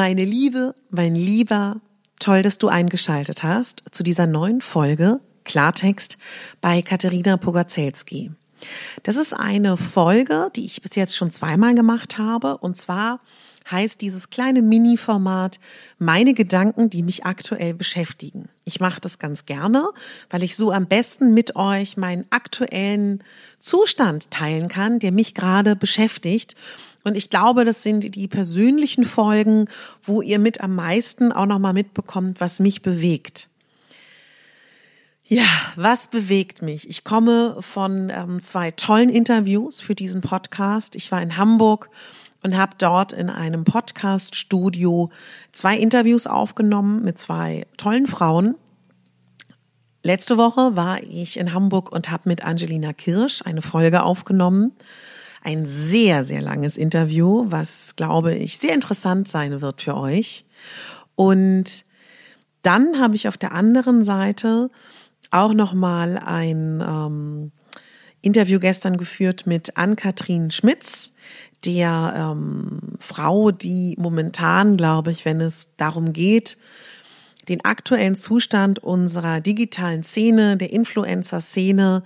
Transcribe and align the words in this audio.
Meine 0.00 0.24
Liebe, 0.24 0.76
mein 0.90 1.16
Lieber, 1.16 1.80
toll, 2.20 2.42
dass 2.42 2.58
du 2.58 2.68
eingeschaltet 2.68 3.42
hast 3.42 3.82
zu 3.90 4.04
dieser 4.04 4.28
neuen 4.28 4.60
Folge 4.60 5.18
Klartext 5.42 6.18
bei 6.60 6.82
Katharina 6.82 7.36
Pogacelski. 7.36 8.30
Das 9.02 9.16
ist 9.16 9.32
eine 9.32 9.76
Folge, 9.76 10.52
die 10.54 10.66
ich 10.66 10.82
bis 10.82 10.94
jetzt 10.94 11.16
schon 11.16 11.32
zweimal 11.32 11.74
gemacht 11.74 12.16
habe 12.16 12.58
und 12.58 12.76
zwar 12.76 13.18
heißt 13.68 14.00
dieses 14.00 14.30
kleine 14.30 14.62
Mini-Format 14.62 15.58
meine 15.98 16.32
Gedanken, 16.32 16.90
die 16.90 17.02
mich 17.02 17.26
aktuell 17.26 17.74
beschäftigen. 17.74 18.48
Ich 18.64 18.78
mache 18.78 19.00
das 19.00 19.18
ganz 19.18 19.46
gerne, 19.46 19.88
weil 20.30 20.44
ich 20.44 20.54
so 20.54 20.70
am 20.70 20.86
besten 20.86 21.34
mit 21.34 21.56
euch 21.56 21.96
meinen 21.96 22.24
aktuellen 22.30 23.24
Zustand 23.58 24.30
teilen 24.30 24.68
kann, 24.68 25.00
der 25.00 25.10
mich 25.10 25.34
gerade 25.34 25.74
beschäftigt 25.74 26.54
und 27.08 27.16
ich 27.16 27.30
glaube, 27.30 27.64
das 27.64 27.82
sind 27.82 28.14
die 28.14 28.28
persönlichen 28.28 29.04
Folgen, 29.04 29.66
wo 30.02 30.22
ihr 30.22 30.38
mit 30.38 30.60
am 30.60 30.74
meisten 30.74 31.32
auch 31.32 31.46
nochmal 31.46 31.72
mitbekommt, 31.72 32.40
was 32.40 32.60
mich 32.60 32.82
bewegt. 32.82 33.48
Ja, 35.24 35.44
was 35.76 36.08
bewegt 36.08 36.62
mich? 36.62 36.88
Ich 36.88 37.04
komme 37.04 37.56
von 37.60 38.10
ähm, 38.10 38.40
zwei 38.40 38.70
tollen 38.70 39.10
Interviews 39.10 39.80
für 39.80 39.94
diesen 39.94 40.22
Podcast. 40.22 40.94
Ich 40.96 41.12
war 41.12 41.20
in 41.20 41.36
Hamburg 41.36 41.90
und 42.42 42.56
habe 42.56 42.72
dort 42.78 43.12
in 43.12 43.28
einem 43.28 43.64
Podcast-Studio 43.64 45.10
zwei 45.52 45.76
Interviews 45.76 46.26
aufgenommen 46.26 47.02
mit 47.02 47.18
zwei 47.18 47.66
tollen 47.76 48.06
Frauen. 48.06 48.54
Letzte 50.02 50.38
Woche 50.38 50.76
war 50.76 51.02
ich 51.02 51.36
in 51.36 51.52
Hamburg 51.52 51.92
und 51.92 52.10
habe 52.10 52.28
mit 52.28 52.44
Angelina 52.44 52.92
Kirsch 52.92 53.42
eine 53.44 53.60
Folge 53.60 54.04
aufgenommen 54.04 54.72
ein 55.42 55.64
sehr, 55.64 56.24
sehr 56.24 56.42
langes 56.42 56.76
Interview, 56.76 57.46
was, 57.48 57.96
glaube 57.96 58.34
ich, 58.34 58.58
sehr 58.58 58.74
interessant 58.74 59.28
sein 59.28 59.60
wird 59.60 59.82
für 59.82 59.96
euch. 59.96 60.44
Und 61.14 61.84
dann 62.62 63.00
habe 63.00 63.14
ich 63.14 63.28
auf 63.28 63.36
der 63.36 63.52
anderen 63.52 64.02
Seite 64.02 64.70
auch 65.30 65.52
noch 65.52 65.74
mal 65.74 66.18
ein 66.18 66.82
ähm, 66.86 67.52
Interview 68.20 68.58
gestern 68.58 68.96
geführt 68.96 69.46
mit 69.46 69.76
Ann-Kathrin 69.76 70.50
Schmitz, 70.50 71.12
der 71.64 72.14
ähm, 72.16 72.80
Frau, 72.98 73.50
die 73.50 73.96
momentan, 73.98 74.76
glaube 74.76 75.12
ich, 75.12 75.24
wenn 75.24 75.40
es 75.40 75.76
darum 75.76 76.12
geht, 76.12 76.58
den 77.48 77.64
aktuellen 77.64 78.14
Zustand 78.14 78.78
unserer 78.80 79.40
digitalen 79.40 80.02
Szene, 80.02 80.56
der 80.56 80.72
Influencer-Szene 80.72 82.02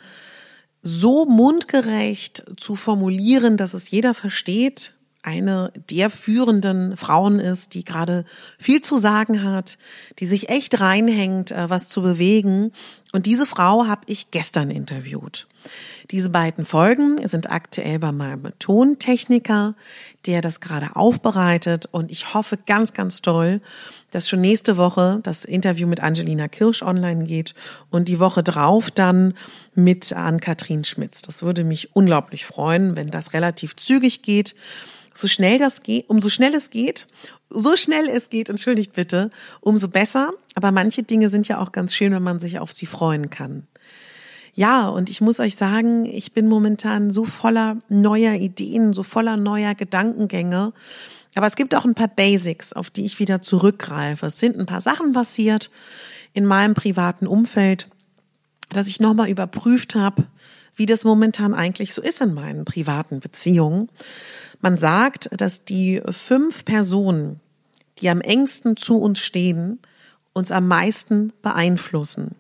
so 0.83 1.25
mundgerecht 1.25 2.45
zu 2.57 2.75
formulieren, 2.75 3.57
dass 3.57 3.75
es 3.75 3.91
jeder 3.91 4.15
versteht, 4.15 4.95
eine 5.23 5.73
der 5.89 6.11
führenden 6.11 6.97
Frauen 6.97 7.39
ist, 7.39 7.75
die 7.75 7.85
gerade 7.85 8.25
viel 8.59 8.81
zu 8.81 8.97
sagen 8.97 9.45
hat, 9.45 9.79
die 10.19 10.27
sich 10.27 10.49
echt 10.49 10.81
reinhängt, 10.81 11.53
äh, 11.53 11.71
was 11.71 11.89
zu 11.89 12.03
bewegen. 12.03 12.73
Und 13.13 13.27
diese 13.27 13.47
Frau 13.47 13.87
habe 13.87 14.03
ich 14.07 14.33
gestern 14.33 14.71
interviewt. 14.71 15.47
Diese 16.11 16.31
beiden 16.31 16.65
Folgen 16.65 17.27
sind 17.27 17.51
aktuell 17.51 18.01
bei 18.01 18.11
meinem 18.11 18.53
Tontechniker, 18.59 19.77
der 20.27 20.41
das 20.41 20.59
gerade 20.59 20.97
aufbereitet. 20.97 21.89
Und 21.93 22.11
ich 22.11 22.35
hoffe 22.35 22.59
ganz, 22.67 22.93
ganz 22.93 23.23
toll, 23.23 23.61
dass 24.13 24.29
schon 24.29 24.41
nächste 24.41 24.77
Woche 24.77 25.19
das 25.25 25.45
Interview 25.45 25.89
mit 25.89 26.01
Angelina 26.01 26.47
Kirsch 26.47 26.83
online 26.83 27.25
geht 27.25 27.55
und 27.91 28.07
die 28.07 28.21
Woche 28.21 28.45
drauf 28.45 28.91
dann 28.91 29.35
mit 29.75 30.13
Ann-Kathrin 30.13 30.85
Schmitz. 30.85 31.23
Das 31.23 31.43
würde 31.43 31.65
mich 31.65 31.97
unglaublich 31.97 32.47
freuen, 32.47 32.97
wenn 32.97 33.09
das 33.09 33.33
relativ 33.33 33.75
zügig 33.75 34.23
geht. 34.23 34.55
So 35.15 35.29
schnell 35.29 35.59
das 35.59 35.83
geht, 35.83 36.09
umso 36.09 36.29
schnell 36.29 36.55
es 36.55 36.71
geht, 36.71 37.09
so 37.51 37.77
schnell 37.77 38.09
es 38.09 38.31
geht, 38.31 38.49
entschuldigt 38.49 38.93
bitte, 38.93 39.31
umso 39.61 39.89
besser. 39.89 40.31
Aber 40.55 40.71
manche 40.71 41.03
Dinge 41.03 41.29
sind 41.29 41.49
ja 41.49 41.59
auch 41.59 41.73
ganz 41.73 41.95
schön, 41.95 42.13
wenn 42.13 42.23
man 42.23 42.41
sich 42.41 42.59
auf 42.59 42.73
sie 42.73 42.87
freuen 42.87 43.29
kann. 43.31 43.67
Ja, 44.55 44.89
und 44.89 45.09
ich 45.09 45.23
muss 45.23 45.41
euch 45.41 45.57
sagen, 45.57 46.05
ich 46.05 46.33
bin 46.33 46.47
momentan 46.47 47.11
so 47.11 47.25
voller 47.25 47.79
neuer 47.89 48.35
Ideen, 48.35 48.93
so 48.93 49.03
voller 49.03 49.39
neuer 49.39 49.75
Gedankengänge. 49.75 50.75
Aber 51.35 51.47
es 51.47 51.57
gibt 51.57 51.75
auch 51.75 51.85
ein 51.85 51.95
paar 51.95 52.09
Basics, 52.09 52.73
auf 52.73 52.91
die 52.91 53.05
ich 53.05 53.19
wieder 53.19 53.41
zurückgreife. 53.41 54.27
Es 54.27 54.39
sind 54.39 54.59
ein 54.59 54.67
paar 54.67 54.81
Sachen 54.81 55.13
passiert 55.13 55.71
in 56.35 56.45
meinem 56.45 56.75
privaten 56.75 57.27
Umfeld, 57.27 57.89
dass 58.69 58.87
ich 58.87 59.01
nochmal 59.01 59.31
überprüft 59.31 59.95
habe, 59.95 60.25
wie 60.75 60.87
das 60.87 61.05
momentan 61.05 61.55
eigentlich 61.55 61.93
so 61.95 62.03
ist 62.03 62.21
in 62.21 62.35
meinen 62.35 62.65
privaten 62.65 63.21
Beziehungen. 63.21 63.89
Man 64.61 64.79
sagt, 64.79 65.29
dass 65.33 65.65
die 65.65 66.01
fünf 66.11 66.65
Personen, 66.65 67.41
die 67.99 68.09
am 68.09 68.21
engsten 68.21 68.77
zu 68.77 68.99
uns 68.99 69.21
stehen, 69.21 69.81
uns 70.33 70.51
am 70.51 70.69
meisten 70.69 71.33
beeinflussen. 71.43 72.37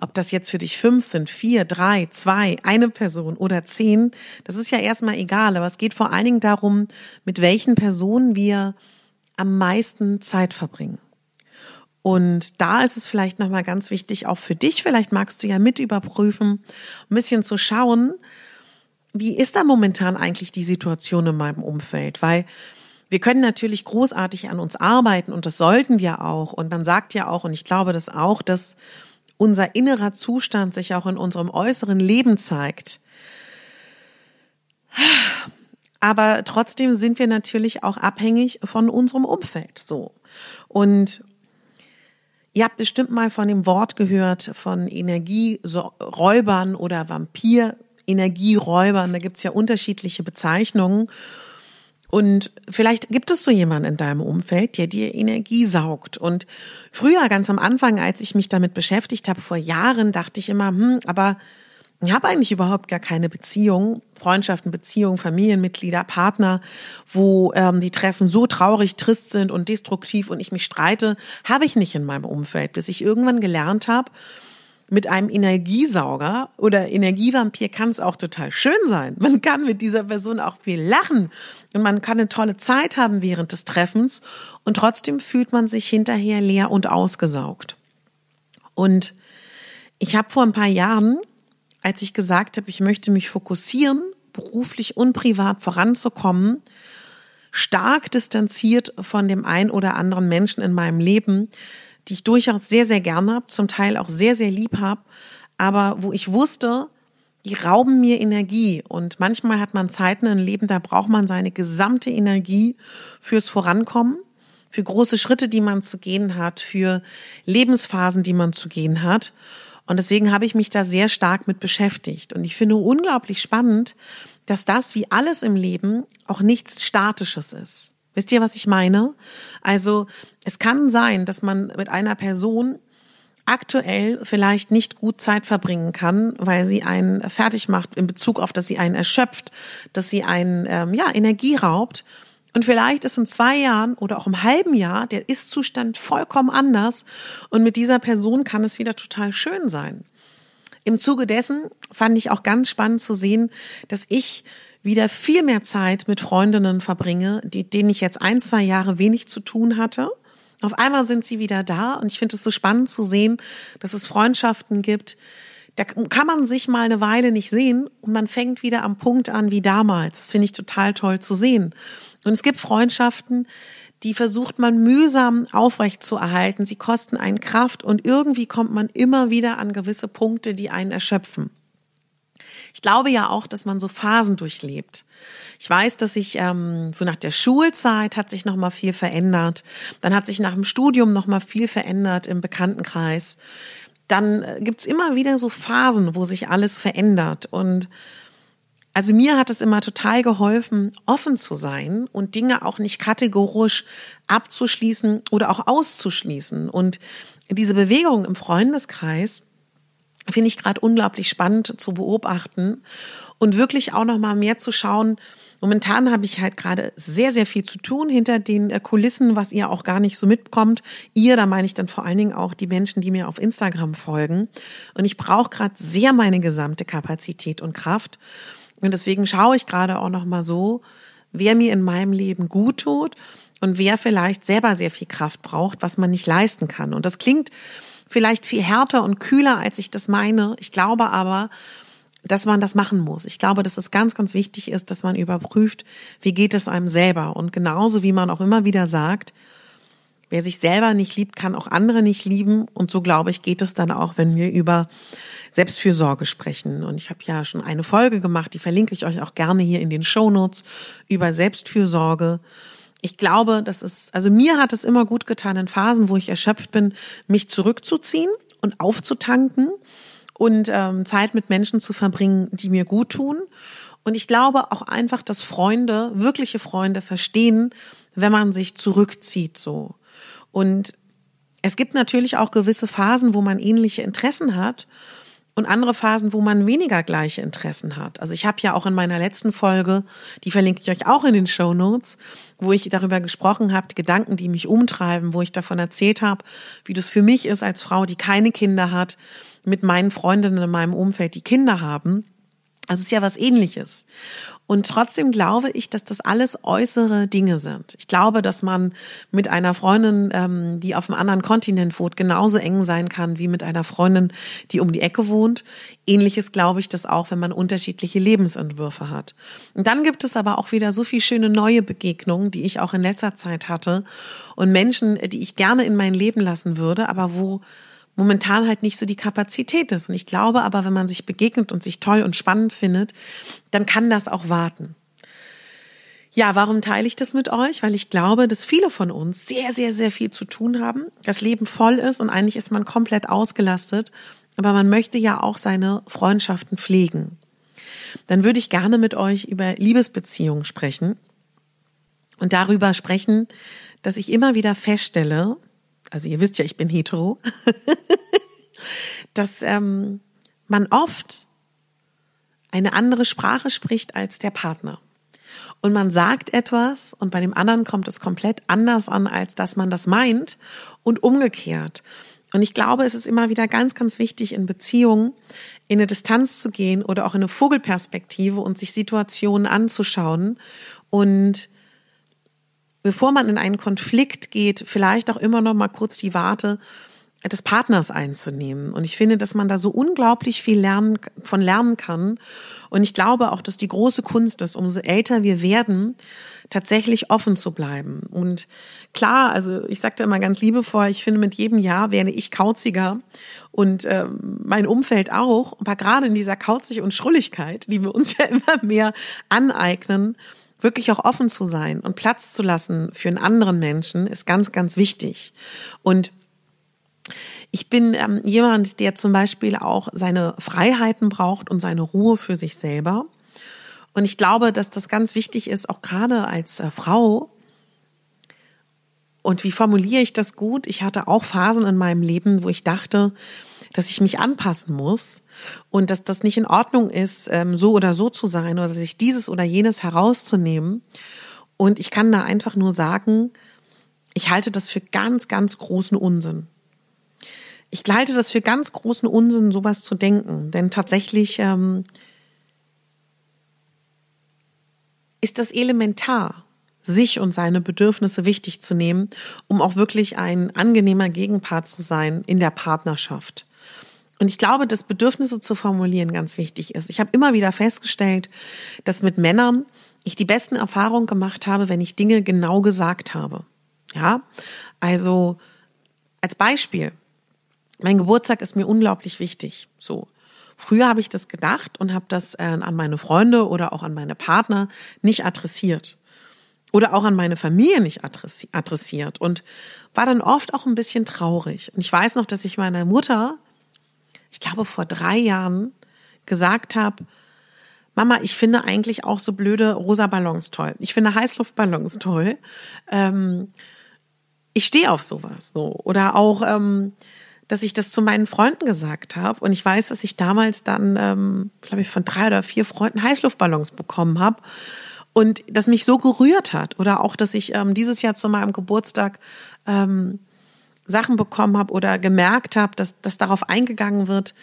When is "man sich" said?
85.52-85.88, 166.26-166.68, 278.32-278.74, 330.92-331.24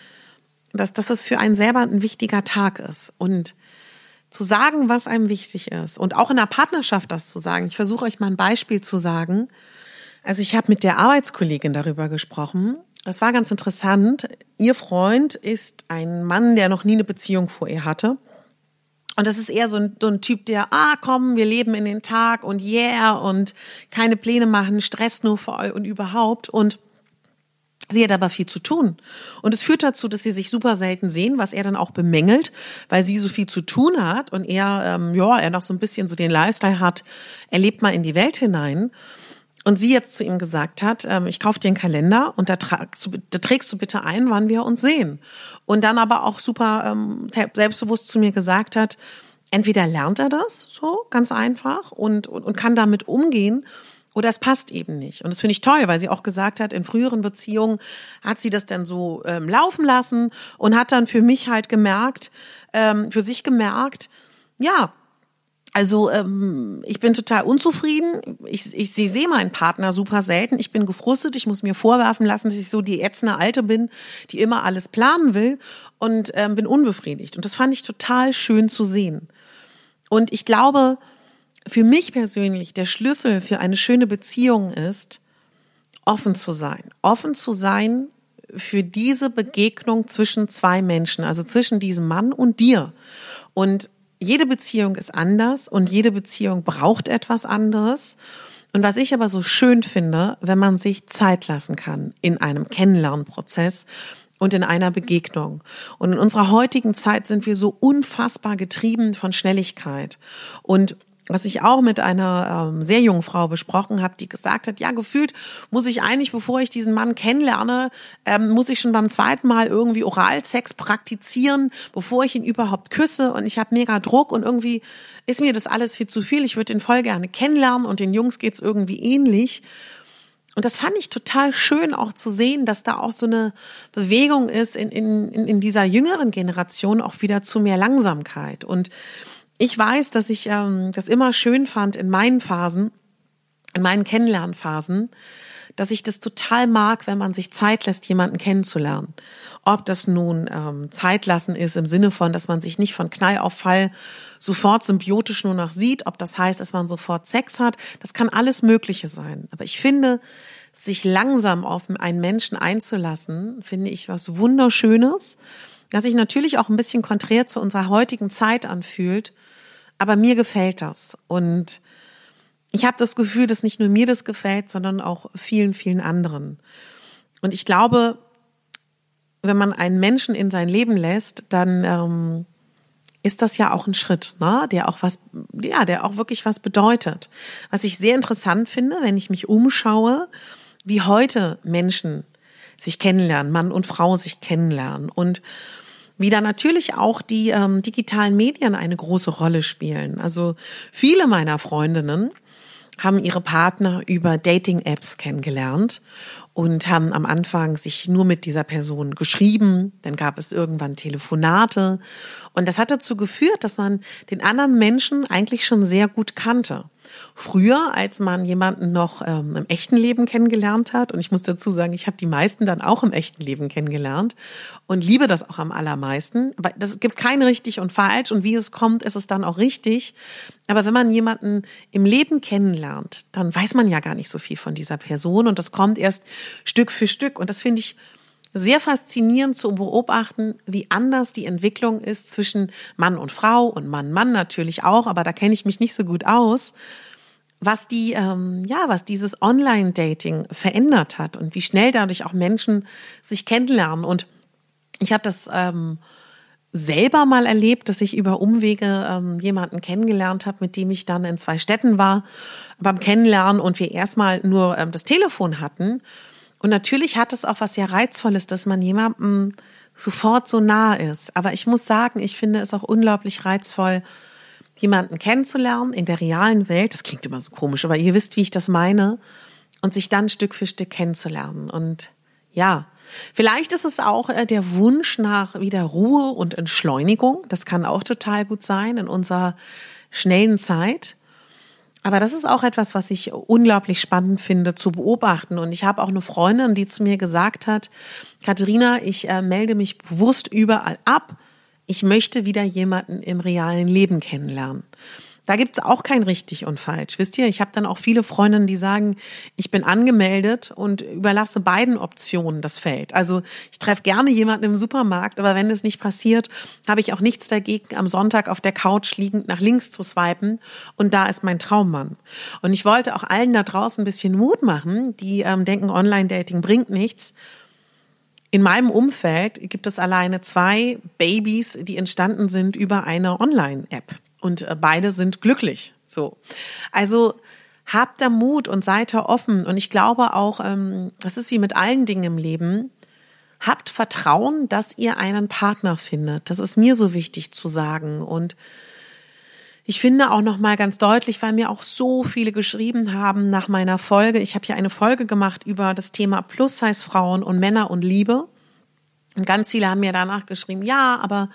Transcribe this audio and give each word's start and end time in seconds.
dass, 0.74 0.94
dass 0.94 1.10
es 1.10 1.24
für 1.24 1.40
einen 1.40 1.56
selber 1.56 1.82
ein 1.82 2.02
wichtiger 2.02 2.44
Tag 2.44 2.80
ist. 2.80 3.14
Und 3.18 3.54
zu 4.30 4.44
sagen, 4.44 4.90
was 4.90 5.08
einem 5.08 5.30
wichtig 5.30 5.72
ist 5.72 5.98
und 5.98 6.16
auch 6.16 6.30
in 6.30 6.38
der 6.38 6.46
Partnerschaft 6.46 7.12
das 7.12 7.28
zu 7.28 7.40
sagen. 7.40 7.68
Ich 7.68 7.76
versuche 7.76 8.06
euch 8.06 8.20
mal 8.20 8.28
ein 8.28 8.38
Beispiel 8.38 8.82
zu 8.82 8.98
sagen. 8.98 9.48
Also 10.24 10.42
ich 10.42 10.56
habe 10.56 10.68
mit 10.68 10.84
der 10.84 11.00
Arbeitskollegin 11.00 11.72
darüber 11.74 12.10
gesprochen. 12.10 12.78
Das 13.06 13.22
war 13.22 13.32
ganz 13.32 13.52
interessant. 13.52 14.28
Ihr 14.58 14.76
Freund 14.76 15.36
ist 15.36 15.86
ein 15.88 16.26
Mann, 16.26 16.58
der 16.58 16.68
noch 16.68 16.84
nie 16.84 16.94
eine 16.94 17.06
Beziehung 17.06 17.48
vor 17.48 17.70
ihr 17.70 17.86
hatte. 17.86 18.18
Und 19.18 19.26
das 19.26 19.40
ist 19.40 19.50
eher 19.50 19.68
so 19.68 19.78
ein, 19.78 19.96
so 20.00 20.08
ein 20.08 20.22
Typ, 20.22 20.46
der, 20.46 20.72
ah, 20.72 20.96
komm, 21.02 21.36
wir 21.36 21.46
leben 21.46 21.74
in 21.74 21.86
den 21.86 22.04
Tag 22.04 22.44
und 22.44 22.62
yeah 22.62 23.14
und 23.14 23.56
keine 23.90 24.16
Pläne 24.16 24.46
machen, 24.46 24.80
Stress 24.80 25.24
nur 25.24 25.40
voll 25.40 25.72
und 25.72 25.86
überhaupt. 25.86 26.50
Und 26.50 26.80
Sie 27.90 28.04
hat 28.04 28.12
aber 28.12 28.30
viel 28.30 28.46
zu 28.46 28.60
tun. 28.60 28.98
Und 29.42 29.54
es 29.54 29.64
führt 29.64 29.82
dazu, 29.82 30.10
dass 30.10 30.22
sie 30.22 30.32
sich 30.32 30.50
super 30.50 30.76
selten 30.76 31.10
sehen, 31.10 31.38
was 31.38 31.54
er 31.54 31.64
dann 31.64 31.78
auch 31.78 31.92
bemängelt, 31.92 32.52
weil 32.90 33.06
sie 33.06 33.18
so 33.18 33.30
viel 33.30 33.48
zu 33.48 33.62
tun 33.62 34.06
hat 34.06 34.34
und 34.34 34.44
er, 34.44 34.84
ähm, 34.86 35.16
ja, 35.16 35.38
er 35.40 35.50
noch 35.50 35.62
so 35.62 35.74
ein 35.74 35.80
bisschen 35.80 36.10
so 36.10 36.16
den 36.16 36.30
Lifestyle 36.30 36.82
hat, 36.82 37.06
er 37.50 37.60
lebt 37.60 37.82
mal 37.82 37.94
in 37.94 38.04
die 38.04 38.14
Welt 38.14 38.36
hinein 38.36 38.92
und 39.68 39.76
sie 39.76 39.92
jetzt 39.92 40.16
zu 40.16 40.24
ihm 40.24 40.40
gesagt 40.40 40.82
hat, 40.82 41.06
ähm, 41.10 41.28
ich 41.28 41.42
kaufe 41.42 41.60
dir 41.60 41.68
einen 41.68 41.76
Kalender 41.76 42.34
und 42.38 42.48
da, 42.48 42.56
du, 42.56 43.18
da 43.30 43.38
trägst 43.40 43.70
du 43.74 43.78
bitte 43.78 44.02
ein, 44.02 44.30
wann 44.30 44.48
wir 44.48 44.64
uns 44.64 44.80
sehen. 44.80 45.20
Und 45.66 45.84
dann 45.84 45.98
aber 45.98 46.24
auch 46.24 46.40
super 46.40 46.86
ähm, 46.86 47.28
selbstbewusst 47.54 48.08
zu 48.08 48.18
mir 48.18 48.32
gesagt 48.32 48.78
hat, 48.78 48.96
entweder 49.52 49.86
lernt 49.86 50.20
er 50.20 50.30
das 50.30 50.62
so 50.70 51.06
ganz 51.10 51.34
einfach 51.34 51.92
und, 51.92 52.28
und, 52.28 52.46
und 52.46 52.56
kann 52.56 52.78
damit 52.78 53.10
umgehen 53.10 53.66
oder 54.14 54.30
es 54.30 54.40
passt 54.40 54.72
eben 54.72 55.00
nicht. 55.00 55.26
Und 55.26 55.34
das 55.34 55.42
finde 55.42 55.52
ich 55.52 55.60
toll, 55.60 55.82
weil 55.88 56.00
sie 56.00 56.08
auch 56.08 56.24
gesagt 56.24 56.62
hat, 56.62 56.72
in 56.72 56.86
früheren 56.86 57.20
Beziehungen 57.20 57.80
hat 58.22 58.40
sie 58.40 58.50
das 58.50 58.68
dann 58.68 58.86
so 58.86 59.22
ähm, 59.26 59.50
laufen 59.50 59.84
lassen 59.84 60.32
und 60.58 60.78
hat 60.78 60.94
dann 60.94 61.08
für 61.08 61.22
mich 61.22 61.50
halt 61.50 61.68
gemerkt, 61.68 62.32
ähm, 62.72 63.12
für 63.12 63.22
sich 63.22 63.44
gemerkt, 63.44 64.10
ja, 64.60 64.94
also 65.74 66.10
ähm, 66.10 66.82
ich 66.86 67.00
bin 67.00 67.14
total 67.14 67.44
unzufrieden. 67.44 68.38
Ich, 68.46 68.74
ich, 68.74 68.98
ich 68.98 69.12
sehe 69.12 69.28
meinen 69.28 69.52
Partner 69.52 69.92
super 69.92 70.22
selten. 70.22 70.60
Ich 70.60 70.72
bin 70.72 70.86
gefrustet. 70.86 71.36
Ich 71.36 71.46
muss 71.46 71.64
mir 71.64 71.76
vorwerfen 71.76 72.26
lassen, 72.26 72.50
dass 72.50 72.58
ich 72.58 72.70
so 72.70 72.82
die 72.82 73.02
ätzende 73.02 73.38
Alte 73.38 73.64
bin, 73.64 73.90
die 74.30 74.40
immer 74.40 74.64
alles 74.64 74.88
planen 74.88 75.34
will 75.34 75.60
und 76.00 76.32
ähm, 76.34 76.56
bin 76.56 76.68
unbefriedigt. 76.68 77.36
Und 77.36 77.46
das 77.46 77.56
fand 77.56 77.74
ich 77.74 77.84
total 77.84 78.34
schön 78.34 78.70
zu 78.70 78.84
sehen. 78.84 79.28
Und 80.10 80.34
ich 80.34 80.46
glaube, 80.46 80.98
für 81.68 81.84
mich 81.84 82.14
persönlich 82.14 82.74
der 82.74 82.86
Schlüssel 82.86 83.42
für 83.42 83.60
eine 83.60 83.78
schöne 83.78 84.08
Beziehung 84.08 84.72
ist, 84.72 85.20
offen 86.06 86.34
zu 86.36 86.54
sein. 86.54 86.90
Offen 87.02 87.36
zu 87.36 87.52
sein 87.52 88.08
für 88.56 88.84
diese 88.84 89.30
Begegnung 89.30 90.08
zwischen 90.08 90.48
zwei 90.48 90.82
Menschen, 90.82 91.26
also 91.26 91.44
zwischen 91.44 91.80
diesem 91.80 92.08
Mann 92.08 92.32
und 92.32 92.62
dir. 92.62 92.94
Und 93.54 93.90
jede 94.20 94.46
Beziehung 94.46 94.96
ist 94.96 95.14
anders 95.14 95.68
und 95.68 95.90
jede 95.90 96.12
Beziehung 96.12 96.64
braucht 96.64 97.08
etwas 97.08 97.46
anderes. 97.46 98.18
Und 98.74 98.84
was 98.84 98.98
ich 98.98 99.14
aber 99.14 99.30
so 99.30 99.42
schön 99.42 99.84
finde, 99.84 100.38
wenn 100.42 100.58
man 100.58 100.78
sich 100.78 101.08
Zeit 101.08 101.48
lassen 101.48 101.76
kann 101.76 102.14
in 102.22 102.38
einem 102.38 102.70
Kennenlernprozess 102.70 103.86
und 104.40 104.54
in 104.54 104.64
einer 104.64 104.92
Begegnung. 104.92 105.64
Und 105.98 106.14
in 106.14 106.20
unserer 106.20 106.52
heutigen 106.52 106.94
Zeit 106.94 107.28
sind 107.28 107.46
wir 107.46 107.56
so 107.56 107.76
unfassbar 107.80 108.56
getrieben 108.56 109.14
von 109.14 109.34
Schnelligkeit. 109.34 110.18
Und 110.62 110.96
was 111.30 111.46
ich 111.46 111.62
auch 111.62 111.82
mit 111.82 112.00
einer 112.00 112.70
ähm, 112.70 112.84
sehr 112.84 113.02
jungen 113.02 113.22
Frau 113.22 113.48
besprochen 113.48 114.02
habe, 114.02 114.16
die 114.20 114.30
gesagt 114.30 114.68
hat, 114.68 114.80
ja, 114.80 114.92
gefühlt 114.92 115.34
muss 115.72 115.86
ich 115.86 116.02
eigentlich, 116.02 116.32
bevor 116.32 116.62
ich 116.62 116.70
diesen 116.70 116.94
Mann 116.94 117.16
kennenlerne, 117.16 117.90
ähm, 118.26 118.50
muss 118.50 118.70
ich 118.70 118.80
schon 118.80 118.92
beim 118.92 119.10
zweiten 119.10 119.48
Mal 119.48 119.68
irgendwie 119.68 120.04
Oralsex 120.04 120.74
praktizieren, 120.74 121.72
bevor 121.94 122.24
ich 122.24 122.36
ihn 122.36 122.44
überhaupt 122.44 122.90
küsse 122.90 123.34
und 123.34 123.46
ich 123.46 123.60
habe 123.60 123.76
mega 123.76 124.00
Druck 124.00 124.32
und 124.32 124.44
irgendwie 124.44 124.82
ist 125.26 125.42
mir 125.42 125.54
das 125.54 125.68
alles 125.68 125.96
viel 125.96 126.08
zu 126.08 126.22
viel. 126.22 126.44
Ich 126.44 126.56
würde 126.56 126.74
ihn 126.74 126.80
voll 126.80 127.04
gerne 127.04 127.28
kennenlernen 127.28 127.86
und 127.86 128.00
den 128.00 128.14
Jungs 128.14 128.40
geht's 128.40 128.60
irgendwie 128.60 129.00
ähnlich. 129.00 129.64
Und 130.56 130.66
das 130.66 130.76
fand 130.76 130.98
ich 130.98 131.10
total 131.10 131.54
schön 131.54 131.94
auch 131.94 132.14
zu 132.14 132.32
sehen, 132.32 132.66
dass 132.66 132.82
da 132.82 132.98
auch 132.98 133.12
so 133.12 133.28
eine 133.28 133.54
Bewegung 133.92 134.50
ist 134.50 134.76
in, 134.76 134.90
in, 134.90 135.32
in 135.32 135.60
dieser 135.60 135.84
jüngeren 135.84 136.32
Generation 136.32 137.00
auch 137.00 137.22
wieder 137.22 137.44
zu 137.44 137.60
mehr 137.60 137.78
Langsamkeit. 137.78 138.64
Und 138.64 138.90
ich 139.58 139.78
weiß, 139.78 140.12
dass 140.12 140.30
ich 140.30 140.48
ähm, 140.48 140.92
das 140.92 141.08
immer 141.08 141.34
schön 141.34 141.68
fand 141.68 141.96
in 141.96 142.10
meinen 142.10 142.42
Phasen, 142.42 142.92
in 143.74 143.82
meinen 143.82 144.04
Kennenlernphasen, 144.04 145.10
dass 145.76 145.92
ich 145.92 146.02
das 146.02 146.20
total 146.20 146.68
mag, 146.68 147.06
wenn 147.06 147.18
man 147.18 147.34
sich 147.34 147.52
Zeit 147.52 147.86
lässt, 147.86 148.08
jemanden 148.08 148.38
kennenzulernen. 148.38 149.14
Ob 149.64 149.86
das 149.86 150.08
nun 150.08 150.50
ähm, 150.52 150.92
Zeit 150.92 151.26
lassen 151.26 151.56
ist 151.56 151.78
im 151.78 151.86
Sinne 151.86 152.10
von, 152.10 152.34
dass 152.34 152.48
man 152.48 152.62
sich 152.62 152.80
nicht 152.80 152.94
von 152.94 153.10
Knall 153.10 153.38
auf 153.38 153.54
Fall 153.54 153.92
sofort 154.40 154.84
symbiotisch 154.84 155.44
nur 155.44 155.54
noch 155.54 155.72
sieht, 155.72 156.08
ob 156.08 156.18
das 156.18 156.38
heißt, 156.38 156.60
dass 156.60 156.74
man 156.74 156.88
sofort 156.88 157.28
Sex 157.28 157.60
hat, 157.60 157.78
das 158.00 158.14
kann 158.14 158.30
alles 158.30 158.64
Mögliche 158.64 159.08
sein. 159.08 159.48
Aber 159.52 159.64
ich 159.64 159.80
finde, 159.80 160.20
sich 160.74 161.04
langsam 161.04 161.66
auf 161.66 161.84
einen 162.00 162.22
Menschen 162.22 162.58
einzulassen, 162.58 163.62
finde 163.62 163.90
ich 163.90 164.10
was 164.10 164.38
Wunderschönes, 164.38 165.38
das 165.92 166.04
sich 166.04 166.14
natürlich 166.14 166.58
auch 166.58 166.70
ein 166.70 166.76
bisschen 166.76 167.02
konträr 167.02 167.46
zu 167.48 167.60
unserer 167.62 167.90
heutigen 167.90 168.30
Zeit 168.30 168.66
anfühlt. 168.66 169.34
Aber 169.98 170.16
mir 170.16 170.36
gefällt 170.36 170.82
das. 170.82 171.18
Und 171.28 171.82
ich 172.72 172.86
habe 172.86 172.98
das 172.98 173.16
Gefühl, 173.16 173.48
dass 173.48 173.64
nicht 173.64 173.80
nur 173.80 173.90
mir 173.90 174.06
das 174.06 174.26
gefällt, 174.26 174.70
sondern 174.70 175.02
auch 175.02 175.30
vielen, 175.36 175.74
vielen 175.74 176.02
anderen. 176.02 176.60
Und 177.42 177.54
ich 177.54 177.66
glaube, 177.66 178.20
wenn 179.42 179.58
man 179.58 179.74
einen 179.74 180.00
Menschen 180.00 180.36
in 180.36 180.52
sein 180.52 180.70
Leben 180.70 180.98
lässt, 180.98 181.46
dann 181.50 181.84
ähm, 181.84 182.46
ist 183.24 183.42
das 183.42 183.58
ja 183.58 183.74
auch 183.74 183.88
ein 183.88 183.94
Schritt, 183.94 184.36
ne? 184.40 184.68
der 184.72 184.90
auch 184.90 185.02
was, 185.02 185.20
ja, 185.54 185.86
der 185.86 186.06
auch 186.06 186.18
wirklich 186.18 186.46
was 186.46 186.60
bedeutet. 186.60 187.30
Was 187.72 187.84
ich 187.84 187.98
sehr 187.98 188.16
interessant 188.16 188.70
finde, 188.70 188.98
wenn 189.02 189.18
ich 189.18 189.30
mich 189.30 189.50
umschaue, 189.50 190.28
wie 190.84 191.02
heute 191.02 191.60
Menschen 191.64 192.24
sich 192.80 193.00
kennenlernen, 193.00 193.52
Mann 193.52 193.72
und 193.72 193.86
Frau 193.86 194.16
sich 194.16 194.40
kennenlernen 194.42 195.10
und 195.10 195.42
wie 196.18 196.30
da 196.30 196.42
natürlich 196.42 196.96
auch 196.96 197.22
die 197.22 197.50
ähm, 197.50 197.82
digitalen 197.82 198.36
Medien 198.36 198.76
eine 198.76 198.96
große 198.96 199.30
Rolle 199.30 199.62
spielen. 199.62 200.20
Also 200.20 200.56
viele 200.92 201.28
meiner 201.28 201.60
Freundinnen 201.60 202.32
haben 202.98 203.24
ihre 203.24 203.42
Partner 203.42 204.02
über 204.08 204.38
Dating-Apps 204.40 205.18
kennengelernt 205.18 206.02
und 206.54 206.88
haben 206.88 207.14
am 207.14 207.28
Anfang 207.28 207.78
sich 207.78 208.08
nur 208.08 208.26
mit 208.26 208.46
dieser 208.46 208.64
Person 208.64 209.14
geschrieben. 209.14 209.94
Dann 210.02 210.16
gab 210.16 210.40
es 210.40 210.52
irgendwann 210.52 210.96
Telefonate. 210.96 212.00
Und 212.54 212.68
das 212.68 212.80
hat 212.80 212.90
dazu 212.90 213.16
geführt, 213.16 213.64
dass 213.64 213.78
man 213.78 214.02
den 214.32 214.42
anderen 214.42 214.80
Menschen 214.80 215.26
eigentlich 215.26 215.66
schon 215.66 215.86
sehr 215.86 216.08
gut 216.08 216.36
kannte. 216.36 216.86
Früher, 217.36 217.94
als 217.96 218.20
man 218.20 218.46
jemanden 218.46 218.92
noch 218.92 219.22
ähm, 219.26 219.56
im 219.56 219.66
echten 219.68 219.98
Leben 219.98 220.26
kennengelernt 220.26 220.94
hat, 220.94 221.12
und 221.12 221.20
ich 221.20 221.32
muss 221.32 221.44
dazu 221.44 221.72
sagen, 221.72 221.94
ich 221.94 222.08
habe 222.08 222.18
die 222.18 222.26
meisten 222.26 222.66
dann 222.66 222.82
auch 222.82 223.04
im 223.04 223.12
echten 223.12 223.42
Leben 223.42 223.70
kennengelernt 223.70 224.36
und 224.88 225.04
liebe 225.04 225.28
das 225.28 225.50
auch 225.50 225.60
am 225.60 225.72
allermeisten. 225.72 226.54
Aber 226.58 226.72
das 226.78 227.00
gibt 227.00 227.16
kein 227.16 227.42
richtig 227.42 227.80
und 227.80 227.92
falsch 227.92 228.32
und 228.32 228.44
wie 228.44 228.56
es 228.56 228.72
kommt, 228.72 229.04
ist 229.04 229.16
es 229.16 229.28
dann 229.28 229.44
auch 229.44 229.58
richtig. 229.58 230.14
Aber 230.68 230.86
wenn 230.86 230.94
man 230.94 231.12
jemanden 231.12 231.64
im 231.92 232.06
Leben 232.06 232.42
kennenlernt, 232.42 233.26
dann 233.32 233.54
weiß 233.54 233.74
man 233.74 233.88
ja 233.88 234.00
gar 234.00 234.16
nicht 234.16 234.30
so 234.30 234.38
viel 234.38 234.58
von 234.58 234.76
dieser 234.76 234.98
Person 234.98 235.48
und 235.48 235.60
das 235.60 235.72
kommt 235.72 235.98
erst 235.98 236.24
Stück 236.66 236.92
für 236.92 237.08
Stück. 237.08 237.40
Und 237.40 237.50
das 237.50 237.62
finde 237.62 237.80
ich 237.80 237.96
sehr 238.54 238.80
faszinierend 238.80 239.56
zu 239.56 239.76
beobachten, 239.76 240.56
wie 240.66 240.88
anders 240.90 241.34
die 241.34 241.46
Entwicklung 241.46 242.02
ist 242.02 242.32
zwischen 242.32 242.72
Mann 242.96 243.18
und 243.18 243.32
Frau 243.32 243.66
und 243.66 243.88
Mann, 243.88 244.12
Mann 244.12 244.32
natürlich 244.32 244.84
auch, 244.84 245.08
aber 245.08 245.24
da 245.24 245.34
kenne 245.34 245.54
ich 245.54 245.66
mich 245.66 245.80
nicht 245.80 245.94
so 245.94 246.04
gut 246.04 246.26
aus 246.26 246.74
was 247.60 247.88
die, 247.88 248.14
ähm, 248.14 248.66
ja, 248.66 248.86
was 248.88 249.04
dieses 249.04 249.42
Online-Dating 249.42 250.48
verändert 250.52 251.18
hat 251.18 251.38
und 251.38 251.56
wie 251.56 251.62
schnell 251.62 251.92
dadurch 251.92 252.26
auch 252.26 252.34
Menschen 252.34 252.86
sich 253.24 253.46
kennenlernen. 253.46 254.06
Und 254.06 254.28
ich 255.00 255.12
habe 255.12 255.24
das 255.24 255.50
ähm, 255.52 255.98
selber 256.72 257.26
mal 257.26 257.46
erlebt, 257.46 257.90
dass 257.90 258.02
ich 258.02 258.16
über 258.16 258.42
Umwege 258.42 259.08
ähm, 259.10 259.40
jemanden 259.40 259.82
kennengelernt 259.82 260.46
habe, 260.46 260.58
mit 260.62 260.76
dem 260.76 260.92
ich 260.92 261.06
dann 261.06 261.26
in 261.26 261.38
zwei 261.38 261.58
Städten 261.58 261.98
war 261.98 262.24
beim 262.80 263.00
Kennenlernen 263.00 263.60
und 263.60 263.80
wir 263.80 263.92
erstmal 263.92 264.42
nur 264.44 264.78
ähm, 264.78 264.92
das 264.92 265.04
Telefon 265.04 265.60
hatten. 265.60 266.02
Und 266.60 266.70
natürlich 266.70 267.18
hat 267.18 267.34
es 267.34 267.46
auch 267.46 267.60
was 267.60 267.76
sehr 267.76 267.92
Reizvolles, 267.92 268.48
dass 268.48 268.66
man 268.66 268.82
jemandem 268.82 269.54
sofort 269.96 270.48
so 270.48 270.60
nah 270.60 270.96
ist. 270.96 271.36
Aber 271.36 271.54
ich 271.54 271.68
muss 271.68 271.86
sagen, 271.86 272.20
ich 272.20 272.38
finde 272.38 272.60
es 272.60 272.74
auch 272.74 272.84
unglaublich 272.84 273.46
reizvoll, 273.46 274.04
jemanden 274.78 275.18
kennenzulernen 275.18 275.94
in 275.94 276.06
der 276.06 276.22
realen 276.22 276.70
Welt, 276.70 276.94
das 276.94 277.04
klingt 277.04 277.26
immer 277.26 277.42
so 277.42 277.52
komisch, 277.52 277.84
aber 277.84 277.98
ihr 277.98 278.14
wisst, 278.14 278.36
wie 278.36 278.42
ich 278.42 278.52
das 278.52 278.68
meine, 278.68 279.18
und 279.82 279.94
sich 279.94 280.10
dann 280.10 280.30
Stück 280.30 280.56
für 280.56 280.66
Stück 280.66 280.90
kennenzulernen. 280.90 281.70
Und 281.70 282.12
ja, 282.52 282.88
vielleicht 283.34 283.74
ist 283.74 283.86
es 283.86 284.00
auch 284.00 284.30
äh, 284.30 284.46
der 284.46 284.74
Wunsch 284.74 285.18
nach 285.20 285.60
wieder 285.60 285.84
Ruhe 285.84 286.32
und 286.32 286.56
Entschleunigung. 286.56 287.46
Das 287.50 287.66
kann 287.66 287.86
auch 287.86 288.04
total 288.04 288.46
gut 288.46 288.64
sein 288.64 288.98
in 288.98 289.08
unserer 289.08 289.56
schnellen 290.10 290.58
Zeit. 290.58 291.17
Aber 292.04 292.20
das 292.20 292.32
ist 292.32 292.48
auch 292.48 292.64
etwas, 292.64 292.96
was 292.96 293.12
ich 293.12 293.34
unglaublich 293.34 294.00
spannend 294.00 294.40
finde 294.40 294.76
zu 294.76 294.92
beobachten. 294.92 295.58
Und 295.58 295.72
ich 295.72 295.84
habe 295.84 296.02
auch 296.02 296.08
eine 296.08 296.22
Freundin, 296.22 296.74
die 296.74 296.86
zu 296.86 297.04
mir 297.04 297.18
gesagt 297.18 297.68
hat, 297.68 297.90
Katharina, 298.44 299.02
ich 299.04 299.28
äh, 299.30 299.42
melde 299.42 299.76
mich 299.76 299.98
bewusst 299.98 300.48
überall 300.48 300.98
ab, 301.06 301.36
ich 301.86 302.04
möchte 302.04 302.46
wieder 302.46 302.64
jemanden 302.64 303.24
im 303.24 303.40
realen 303.40 303.88
Leben 303.88 304.20
kennenlernen. 304.20 304.84
Da 305.48 305.56
gibt's 305.56 305.80
auch 305.80 306.04
kein 306.04 306.24
richtig 306.24 306.66
und 306.66 306.78
falsch. 306.78 307.18
Wisst 307.18 307.38
ihr, 307.38 307.48
ich 307.48 307.62
habe 307.62 307.72
dann 307.74 307.86
auch 307.86 307.98
viele 307.98 308.22
Freundinnen, 308.22 308.68
die 308.68 308.76
sagen, 308.76 309.16
ich 309.56 309.72
bin 309.72 309.86
angemeldet 309.86 310.72
und 310.76 311.02
überlasse 311.02 311.62
beiden 311.62 311.98
Optionen 311.98 312.62
das 312.62 312.78
Feld. 312.78 313.16
Also 313.16 313.42
ich 313.72 313.80
treffe 313.80 314.02
gerne 314.04 314.30
jemanden 314.30 314.66
im 314.66 314.78
Supermarkt, 314.78 315.40
aber 315.40 315.56
wenn 315.56 315.72
es 315.72 315.84
nicht 315.84 316.02
passiert, 316.02 316.50
habe 316.86 317.00
ich 317.00 317.14
auch 317.14 317.22
nichts 317.22 317.48
dagegen, 317.48 317.96
am 317.96 318.10
Sonntag 318.10 318.50
auf 318.50 318.60
der 318.60 318.74
Couch 318.74 319.16
liegend 319.16 319.48
nach 319.48 319.62
links 319.62 319.90
zu 319.90 320.04
swipen 320.04 320.60
und 320.98 321.14
da 321.14 321.28
ist 321.28 321.46
mein 321.46 321.60
Traummann. 321.60 322.18
Und 322.62 322.74
ich 322.74 322.84
wollte 322.84 323.16
auch 323.16 323.24
allen 323.24 323.54
da 323.54 323.64
draußen 323.64 324.02
ein 324.02 324.06
bisschen 324.06 324.36
Mut 324.36 324.64
machen, 324.64 325.16
die 325.16 325.42
ähm, 325.42 325.64
denken, 325.64 325.90
Online-Dating 325.90 326.60
bringt 326.60 326.90
nichts 326.90 327.34
in 328.50 328.62
meinem 328.62 328.90
Umfeld 328.90 329.60
gibt 329.70 329.88
es 329.88 330.00
alleine 330.00 330.40
zwei 330.40 331.00
Babys, 331.18 331.78
die 331.82 331.98
entstanden 331.98 332.48
sind 332.48 332.78
über 332.78 333.04
eine 333.04 333.42
Online-App. 333.42 334.16
Und 334.42 334.64
äh, 334.64 334.76
beide 334.80 335.12
sind 335.12 335.42
glücklich. 335.42 335.94
So. 336.06 336.38
Also 336.92 337.40
habt 337.86 338.22
da 338.22 338.30
Mut 338.30 338.68
und 338.68 338.84
seid 338.84 339.14
da 339.14 339.24
offen. 339.24 339.66
Und 339.66 339.78
ich 339.78 339.90
glaube 339.90 340.34
auch, 340.34 340.60
ähm, 340.64 341.12
das 341.20 341.38
ist 341.38 341.52
wie 341.52 341.60
mit 341.60 341.76
allen 341.76 342.06
Dingen 342.06 342.24
im 342.24 342.38
Leben. 342.38 342.92
Habt 343.60 343.90
Vertrauen, 343.90 344.70
dass 344.70 344.98
ihr 344.98 345.18
einen 345.18 345.48
Partner 345.48 345.98
findet. 345.98 346.50
Das 346.50 346.60
ist 346.60 346.78
mir 346.78 346.96
so 346.96 347.14
wichtig 347.14 347.52
zu 347.52 347.68
sagen. 347.68 348.22
Und 348.22 348.56
ich 349.90 350.02
finde 350.02 350.32
auch 350.32 350.42
noch 350.42 350.58
mal 350.58 350.76
ganz 350.76 350.98
deutlich, 350.98 351.42
weil 351.42 351.54
mir 351.54 351.72
auch 351.72 351.82
so 351.82 352.24
viele 352.24 352.52
geschrieben 352.52 353.14
haben 353.14 353.50
nach 353.50 353.70
meiner 353.70 353.98
Folge. 353.98 354.40
Ich 354.40 354.54
habe 354.54 354.66
hier 354.66 354.76
eine 354.76 354.90
Folge 354.90 355.26
gemacht 355.26 355.66
über 355.66 355.94
das 355.94 356.12
Thema 356.12 356.42
Plus-Size-Frauen 356.42 357.42
und 357.42 357.58
Männer 357.58 357.90
und 357.90 358.04
Liebe. 358.04 358.48
Und 359.36 359.46
ganz 359.46 359.72
viele 359.72 359.88
haben 359.88 360.02
mir 360.02 360.12
danach 360.12 360.46
geschrieben, 360.46 360.82
ja, 360.82 361.18
aber 361.22 361.50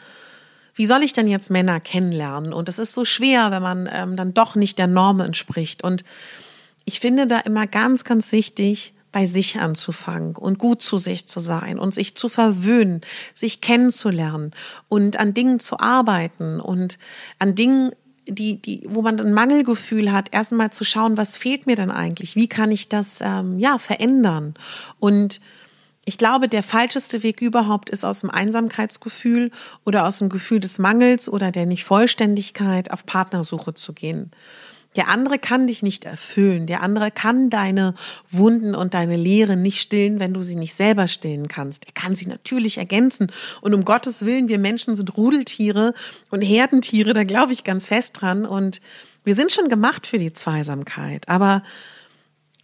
wie 0.75 0.87
soll 0.87 1.03
ich 1.03 1.13
denn 1.13 1.29
jetzt 1.29 1.51
Männer 1.51 1.81
kennenlernen? 1.81 2.53
Und 2.53 2.69
es 2.69 2.79
ist 2.79 2.93
so 2.93 3.05
schwer, 3.05 3.51
wenn 3.51 3.63
man 3.63 3.89
ähm, 3.93 4.17
dann 4.17 4.35
doch 4.35 4.55
nicht 4.55 4.79
der 4.79 4.87
Norm 4.87 5.21
entspricht. 5.21 5.85
Und 5.85 6.05
ich 6.85 7.01
finde 7.01 7.27
da 7.27 7.39
immer 7.41 7.67
ganz, 7.67 8.05
ganz 8.05 8.33
wichtig, 8.33 8.95
bei 9.13 9.27
sich 9.27 9.61
anzufangen 9.61 10.35
und 10.37 10.59
gut 10.59 10.81
zu 10.81 10.97
sich 10.97 11.27
zu 11.27 11.39
sein 11.39 11.79
und 11.79 11.93
sich 11.93 12.17
zu 12.17 12.31
verwöhnen, 12.31 13.03
sich 13.35 13.61
kennenzulernen 13.61 14.53
und 14.89 15.19
an 15.19 15.35
Dingen 15.35 15.61
zu 15.61 15.79
arbeiten 15.79 16.61
und 16.61 16.99
an 17.39 17.55
Dingen 17.55 17.93
die, 18.27 18.63
die, 18.63 18.87
wo 18.89 19.03
man 19.03 19.21
ein 19.21 19.35
Mangelgefühl 19.35 20.13
hat, 20.13 20.33
erstmal 20.33 20.71
zu 20.71 20.85
schauen, 20.85 21.17
was 21.17 21.37
fehlt 21.37 21.67
mir 21.67 21.77
denn 21.77 21.91
eigentlich? 21.91 22.37
Wie 22.37 22.49
kann 22.49 22.71
ich 22.71 22.89
das 22.89 23.21
ähm, 23.21 23.59
ja 23.59 23.79
verändern? 23.79 24.55
Und 25.01 25.41
ich 26.05 26.19
glaube, 26.19 26.49
der 26.49 26.63
falscheste 26.63 27.23
Weg 27.23 27.41
überhaupt 27.41 27.89
ist 27.89 28.05
aus 28.05 28.21
dem 28.21 28.31
Einsamkeitsgefühl 28.31 29.51
oder 29.85 30.07
aus 30.07 30.19
dem 30.19 30.29
Gefühl 30.29 30.59
des 30.59 30.79
Mangels 30.79 31.29
oder 31.29 31.53
der 31.53 31.67
Nicht-Vollständigkeit 31.67 32.91
auf 32.91 33.07
Partnersuche 33.07 33.75
zu 33.75 33.93
gehen. 33.93 34.33
Der 34.97 35.09
andere 35.09 35.39
kann 35.39 35.69
dich 35.69 35.83
nicht 35.83 36.05
erfüllen. 36.05 36.67
Der 36.67 36.83
andere 36.83 37.11
kann 37.11 37.49
deine 37.49 37.95
Wunden 38.31 38.75
und 38.75 38.95
deine 38.95 39.17
Lehren 39.17 39.63
nicht 39.63 39.81
stillen, 39.81 40.21
wenn 40.21 40.35
du 40.35 40.43
sie 40.43 40.57
nicht 40.57 40.75
selber 40.75 41.09
stillen 41.09 41.49
kannst. 41.49 41.87
Er 41.87 41.93
kann 41.93 42.15
sie 42.15 42.27
natürlich 42.27 42.79
ergänzen. 42.79 43.33
Und 43.63 43.73
um 43.73 43.85
Gottes 43.85 44.27
Willen, 44.27 44.49
wir 44.49 44.59
Menschen 44.59 44.95
sind 44.95 45.17
Rudeltiere 45.17 45.95
und 46.31 46.43
Herdentiere, 46.43 47.15
da 47.15 47.25
glaube 47.25 47.55
ich 47.55 47.65
ganz 47.65 47.87
fest 47.87 48.21
dran. 48.21 48.45
Und 48.45 48.81
wir 49.25 49.35
sind 49.35 49.53
schon 49.53 49.71
gemacht 49.71 50.07
für 50.07 50.19
die 50.19 50.35
Zweisamkeit. 50.35 51.29
Aber 51.29 51.63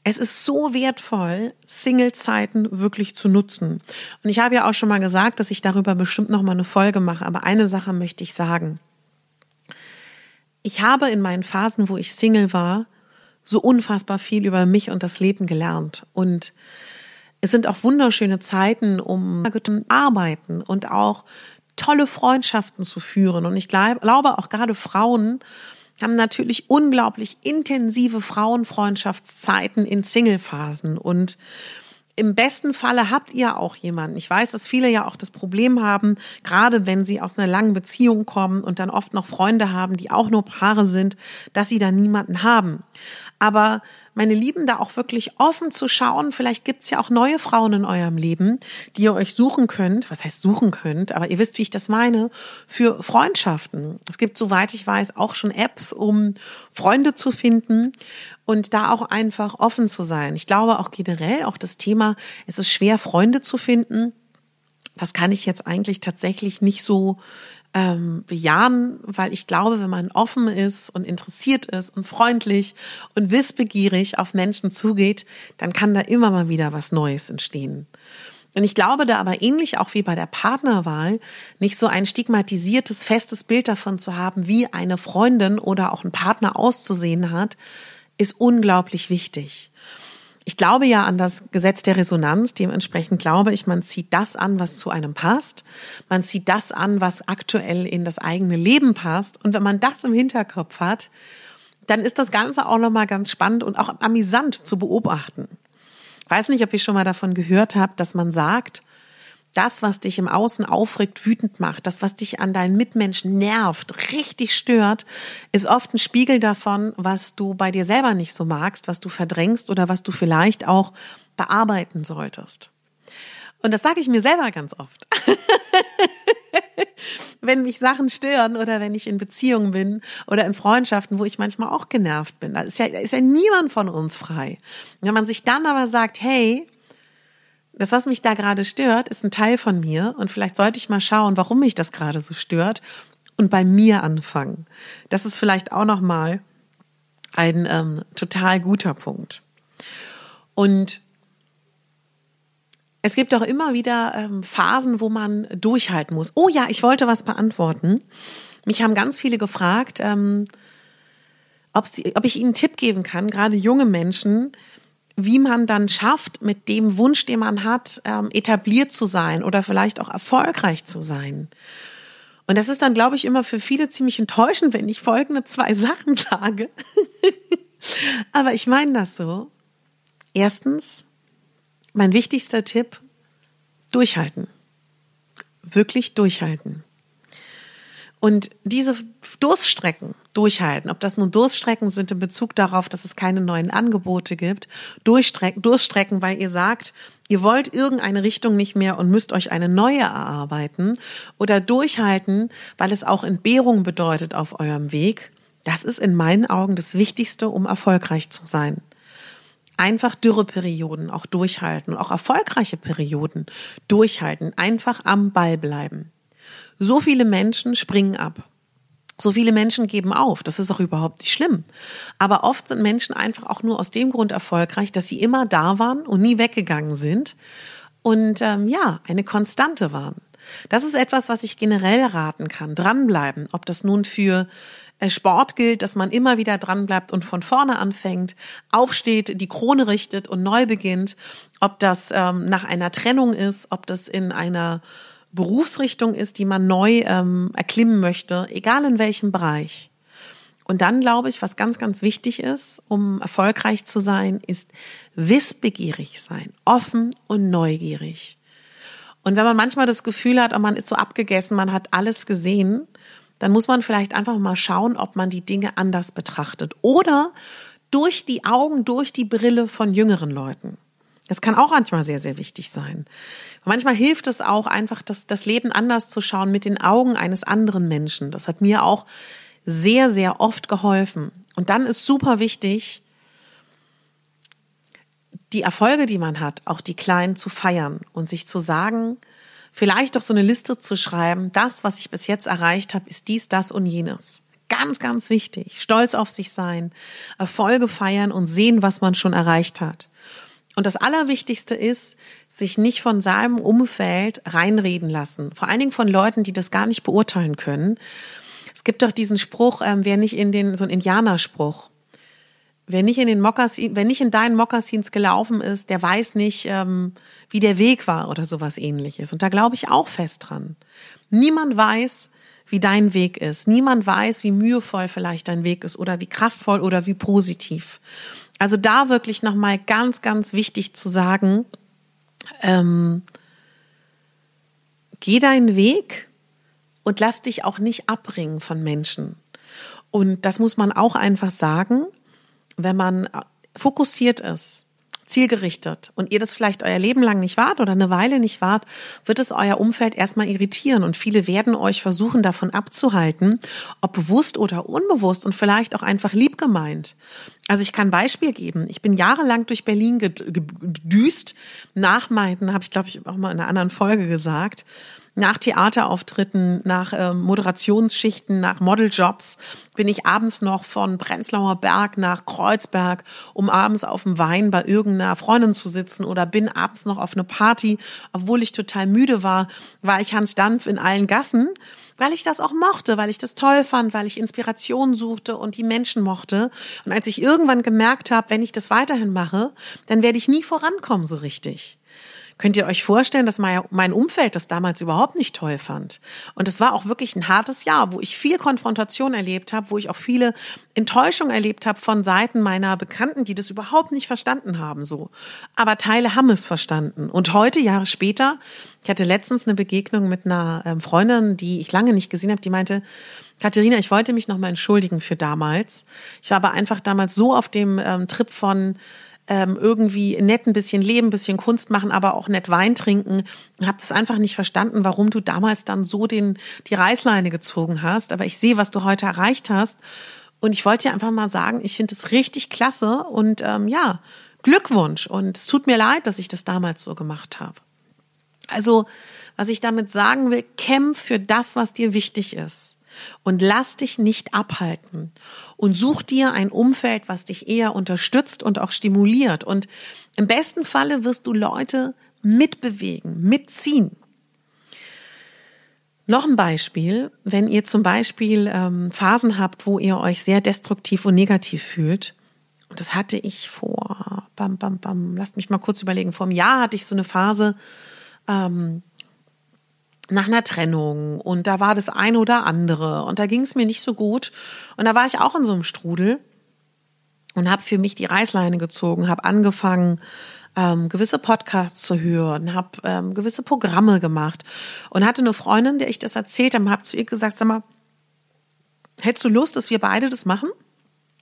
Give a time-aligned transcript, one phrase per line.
[0.09, 3.81] es ist so wertvoll, Single-Zeiten wirklich zu nutzen.
[4.23, 6.65] Und ich habe ja auch schon mal gesagt, dass ich darüber bestimmt noch mal eine
[6.65, 7.27] Folge mache.
[7.27, 8.81] Aber eine Sache möchte ich sagen
[10.63, 12.85] ich habe in meinen Phasen, wo ich Single war,
[13.43, 16.07] so unfassbar viel über mich und das Leben gelernt.
[16.13, 16.53] Und
[17.41, 19.43] es sind auch wunderschöne Zeiten, um
[19.89, 21.25] arbeiten und auch
[21.77, 23.47] tolle Freundschaften zu führen.
[23.47, 25.41] Und ich glaube auch gerade Frauen
[26.03, 31.39] haben natürlich unglaublich intensive Frauenfreundschaftszeiten in Singlephasen und
[32.19, 34.17] im besten Falle habt ihr auch jemanden.
[34.17, 37.75] Ich weiß, dass viele ja auch das Problem haben, gerade wenn sie aus einer langen
[37.75, 41.17] Beziehung kommen und dann oft noch Freunde haben, die auch nur Paare sind,
[41.53, 42.83] dass sie da niemanden haben.
[43.39, 43.83] Aber
[44.15, 46.33] meine Lieben, da auch wirklich offen zu schauen.
[46.33, 48.59] Vielleicht gibt's ja auch neue Frauen in eurem Leben,
[48.97, 50.11] die ihr euch suchen könnt.
[50.11, 51.13] Was heißt suchen könnt?
[51.13, 52.31] Aber ihr wisst, wie ich das meine.
[52.67, 54.01] Für Freundschaften.
[54.11, 56.35] Es gibt, soweit ich weiß, auch schon Apps, um
[56.73, 57.93] Freunde zu finden
[58.45, 60.35] und da auch einfach offen zu sein.
[60.35, 62.17] Ich glaube auch generell, auch das Thema,
[62.49, 64.13] es ist schwer, Freunde zu finden.
[64.97, 67.19] Das kann ich jetzt eigentlich tatsächlich nicht so
[67.75, 72.75] ähm, bejahen, weil ich glaube, wenn man offen ist und interessiert ist und freundlich
[73.15, 75.27] und wissbegierig auf Menschen zugeht,
[75.59, 77.87] dann kann da immer mal wieder was Neues entstehen.
[78.55, 81.21] Und ich glaube da aber ähnlich auch wie bei der Partnerwahl
[81.59, 86.11] nicht so ein stigmatisiertes, festes Bild davon zu haben, wie eine Freundin oder auch ein
[86.11, 87.57] Partner auszusehen hat,
[88.17, 89.68] ist unglaublich wichtig.
[90.49, 92.55] Ich glaube ja an das Gesetz der Resonanz.
[92.55, 95.63] Dementsprechend glaube ich, man zieht das an, was zu einem passt.
[96.09, 99.45] Man zieht das an, was aktuell in das eigene Leben passt.
[99.45, 101.11] Und wenn man das im Hinterkopf hat,
[101.87, 105.49] dann ist das Ganze auch nochmal ganz spannend und auch amüsant zu beobachten.
[106.25, 108.83] Ich weiß nicht, ob ihr schon mal davon gehört habt, dass man sagt,
[109.59, 114.13] das, was dich im Außen aufregt, wütend macht, das, was dich an deinen Mitmenschen nervt,
[114.13, 115.05] richtig stört,
[115.51, 119.09] ist oft ein Spiegel davon, was du bei dir selber nicht so magst, was du
[119.09, 120.93] verdrängst oder was du vielleicht auch
[121.37, 122.71] bearbeiten solltest.
[123.61, 125.09] Und das sage ich mir selber ganz oft.
[127.41, 131.41] wenn mich Sachen stören oder wenn ich in Beziehungen bin oder in Freundschaften, wo ich
[131.41, 132.55] manchmal auch genervt bin.
[132.55, 134.59] Da ist ja, da ist ja niemand von uns frei.
[135.01, 136.65] Wenn man sich dann aber sagt, hey,
[137.79, 140.89] das, was mich da gerade stört, ist ein Teil von mir und vielleicht sollte ich
[140.89, 142.83] mal schauen, warum mich das gerade so stört
[143.37, 144.67] und bei mir anfangen.
[145.09, 146.41] Das ist vielleicht auch noch mal
[147.35, 149.43] ein ähm, total guter Punkt.
[150.55, 151.03] Und
[153.01, 156.33] es gibt auch immer wieder ähm, Phasen, wo man durchhalten muss.
[156.35, 158.03] Oh ja, ich wollte was beantworten.
[158.65, 160.47] Mich haben ganz viele gefragt, ähm,
[161.73, 164.51] ob, sie, ob ich ihnen einen Tipp geben kann, gerade junge Menschen,
[165.21, 169.65] wie man dann schafft, mit dem Wunsch, den man hat, ähm, etabliert zu sein oder
[169.65, 171.49] vielleicht auch erfolgreich zu sein.
[172.47, 175.75] Und das ist dann, glaube ich, immer für viele ziemlich enttäuschend, wenn ich folgende zwei
[175.75, 176.71] Sachen sage.
[178.33, 179.51] Aber ich meine das so.
[180.35, 181.05] Erstens,
[181.95, 183.01] mein wichtigster Tipp,
[183.91, 184.47] durchhalten.
[185.63, 186.85] Wirklich durchhalten.
[188.21, 188.97] Und diese
[189.39, 194.37] Durststrecken durchhalten, ob das nun Durststrecken sind in Bezug darauf, dass es keine neuen Angebote
[194.37, 194.67] gibt,
[195.05, 196.95] Durchstrecken, Durststrecken, weil ihr sagt,
[197.29, 200.99] ihr wollt irgendeine Richtung nicht mehr und müsst euch eine neue erarbeiten
[201.39, 205.31] oder durchhalten, weil es auch Entbehrung bedeutet auf eurem Weg,
[205.65, 208.79] das ist in meinen Augen das Wichtigste, um erfolgreich zu sein.
[209.77, 213.47] Einfach Dürreperioden auch durchhalten, auch erfolgreiche Perioden
[213.87, 216.11] durchhalten, einfach am Ball bleiben.
[216.79, 218.45] So viele Menschen springen ab.
[219.21, 220.45] So viele Menschen geben auf.
[220.45, 221.65] Das ist auch überhaupt nicht schlimm.
[222.19, 225.81] Aber oft sind Menschen einfach auch nur aus dem Grund erfolgreich, dass sie immer da
[225.81, 227.35] waren und nie weggegangen sind
[228.03, 230.17] und ähm, ja, eine Konstante waren.
[230.69, 232.75] Das ist etwas, was ich generell raten kann.
[232.75, 233.49] Dranbleiben.
[233.53, 234.47] Ob das nun für
[234.99, 238.35] äh, Sport gilt, dass man immer wieder dranbleibt und von vorne anfängt,
[238.73, 241.17] aufsteht, die Krone richtet und neu beginnt.
[241.61, 244.81] Ob das ähm, nach einer Trennung ist, ob das in einer
[245.33, 249.91] Berufsrichtung ist, die man neu ähm, erklimmen möchte, egal in welchem Bereich.
[250.65, 254.71] Und dann glaube ich, was ganz, ganz wichtig ist, um erfolgreich zu sein, ist
[255.15, 258.37] wissbegierig sein, offen und neugierig.
[259.25, 262.27] Und wenn man manchmal das Gefühl hat, oh, man ist so abgegessen, man hat alles
[262.27, 262.87] gesehen,
[263.39, 267.33] dann muss man vielleicht einfach mal schauen, ob man die Dinge anders betrachtet oder
[267.91, 270.77] durch die Augen, durch die Brille von jüngeren Leuten.
[271.29, 273.05] Das kann auch manchmal sehr, sehr wichtig sein.
[273.65, 277.45] Manchmal hilft es auch einfach, das, das Leben anders zu schauen mit den Augen eines
[277.45, 278.31] anderen Menschen.
[278.31, 279.05] Das hat mir auch
[279.67, 281.31] sehr, sehr oft geholfen.
[281.55, 283.03] Und dann ist super wichtig,
[285.53, 289.19] die Erfolge, die man hat, auch die kleinen zu feiern und sich zu sagen,
[289.73, 293.29] vielleicht doch so eine Liste zu schreiben, das, was ich bis jetzt erreicht habe, ist
[293.29, 294.43] dies, das und jenes.
[294.69, 295.81] Ganz, ganz wichtig.
[295.81, 296.93] Stolz auf sich sein,
[297.39, 300.09] Erfolge feiern und sehen, was man schon erreicht hat.
[300.79, 305.51] Und das Allerwichtigste ist, sich nicht von seinem Umfeld reinreden lassen.
[305.53, 307.99] Vor allen Dingen von Leuten, die das gar nicht beurteilen können.
[308.73, 311.91] Es gibt doch diesen Spruch, ähm, wer nicht in den, so ein Indianerspruch.
[312.87, 316.67] wer nicht in den Mokassin, wer nicht in deinen Mokassins gelaufen ist, der weiß nicht,
[316.67, 317.13] ähm,
[317.51, 319.33] wie der Weg war oder sowas ähnliches.
[319.33, 320.77] Und da glaube ich auch fest dran.
[321.29, 322.31] Niemand weiß,
[322.69, 323.67] wie dein Weg ist.
[323.67, 328.01] Niemand weiß, wie mühevoll vielleicht dein Weg ist oder wie kraftvoll oder wie positiv.
[328.59, 331.65] Also da wirklich nochmal ganz, ganz wichtig zu sagen,
[332.63, 333.23] ähm,
[335.21, 336.29] geh deinen Weg
[337.05, 339.37] und lass dich auch nicht abbringen von Menschen.
[340.11, 342.07] Und das muss man auch einfach sagen,
[342.77, 343.29] wenn man
[343.77, 344.87] fokussiert ist,
[345.29, 348.85] zielgerichtet und ihr das vielleicht euer Leben lang nicht wart oder eine Weile nicht wart,
[349.25, 353.61] wird es euer Umfeld erstmal irritieren und viele werden euch versuchen davon abzuhalten,
[354.01, 357.15] ob bewusst oder unbewusst und vielleicht auch einfach lieb gemeint.
[357.69, 358.87] Also ich kann Beispiel geben.
[358.89, 361.55] Ich bin jahrelang durch Berlin gedüst.
[361.95, 364.85] Nach meinen, habe ich glaube ich auch mal in einer anderen Folge gesagt,
[365.39, 369.59] nach Theaterauftritten, nach äh, Moderationsschichten, nach Modeljobs
[369.97, 373.25] bin ich abends noch von Prenzlauer Berg nach Kreuzberg,
[373.55, 377.35] um abends auf dem Wein bei irgendeiner Freundin zu sitzen oder bin abends noch auf
[377.35, 377.99] eine Party,
[378.33, 379.69] obwohl ich total müde war,
[380.03, 381.71] war ich Hans Dampf in allen Gassen
[382.21, 385.77] weil ich das auch mochte, weil ich das toll fand, weil ich Inspiration suchte und
[385.77, 386.73] die Menschen mochte.
[387.05, 389.71] Und als ich irgendwann gemerkt habe, wenn ich das weiterhin mache,
[390.07, 391.97] dann werde ich nie vorankommen so richtig.
[392.59, 396.21] Könnt ihr euch vorstellen, dass mein Umfeld das damals überhaupt nicht toll fand?
[396.55, 399.99] Und es war auch wirklich ein hartes Jahr, wo ich viel Konfrontation erlebt habe, wo
[399.99, 400.55] ich auch viele
[400.95, 405.31] Enttäuschung erlebt habe von Seiten meiner Bekannten, die das überhaupt nicht verstanden haben, so.
[405.77, 407.31] Aber Teile haben es verstanden.
[407.31, 408.59] Und heute, Jahre später,
[409.05, 412.61] ich hatte letztens eine Begegnung mit einer ähm, Freundin, die ich lange nicht gesehen habe,
[412.61, 413.03] die meinte,
[413.61, 416.07] Katharina, ich wollte mich nochmal entschuldigen für damals.
[416.43, 418.97] Ich war aber einfach damals so auf dem ähm, Trip von,
[419.49, 423.45] ähm, irgendwie nett ein bisschen leben, ein bisschen Kunst machen, aber auch nett Wein trinken.
[423.85, 428.33] Habe das einfach nicht verstanden, warum du damals dann so den die Reißleine gezogen hast.
[428.33, 429.99] Aber ich sehe, was du heute erreicht hast.
[430.61, 434.21] Und ich wollte dir einfach mal sagen, ich finde es richtig klasse und ähm, ja,
[434.63, 435.27] Glückwunsch.
[435.27, 437.75] Und es tut mir leid, dass ich das damals so gemacht habe.
[438.67, 439.07] Also,
[439.57, 442.98] was ich damit sagen will, kämpf für das, was dir wichtig ist
[443.43, 445.33] und lass dich nicht abhalten
[445.77, 449.65] und such dir ein Umfeld, was dich eher unterstützt und auch stimuliert.
[449.65, 449.89] Und
[450.37, 454.17] im besten Falle wirst du Leute mitbewegen, mitziehen.
[456.27, 461.25] Noch ein Beispiel, wenn ihr zum Beispiel ähm, Phasen habt, wo ihr euch sehr destruktiv
[461.25, 462.35] und negativ fühlt,
[462.91, 466.57] und das hatte ich vor, bam, bam, bam, lasst mich mal kurz überlegen, vor einem
[466.57, 467.77] Jahr hatte ich so eine Phase,
[468.47, 469.03] ähm,
[470.31, 473.87] nach einer Trennung und da war das eine oder andere und da ging es mir
[473.87, 474.53] nicht so gut
[474.97, 476.39] und da war ich auch in so einem Strudel
[477.55, 480.21] und habe für mich die Reißleine gezogen, habe angefangen
[480.77, 484.65] ähm, gewisse Podcasts zu hören, habe ähm, gewisse Programme gemacht
[485.11, 487.83] und hatte eine Freundin, der ich das erzählt habe, habe zu ihr gesagt, sag mal,
[489.21, 490.71] hättest du Lust, dass wir beide das machen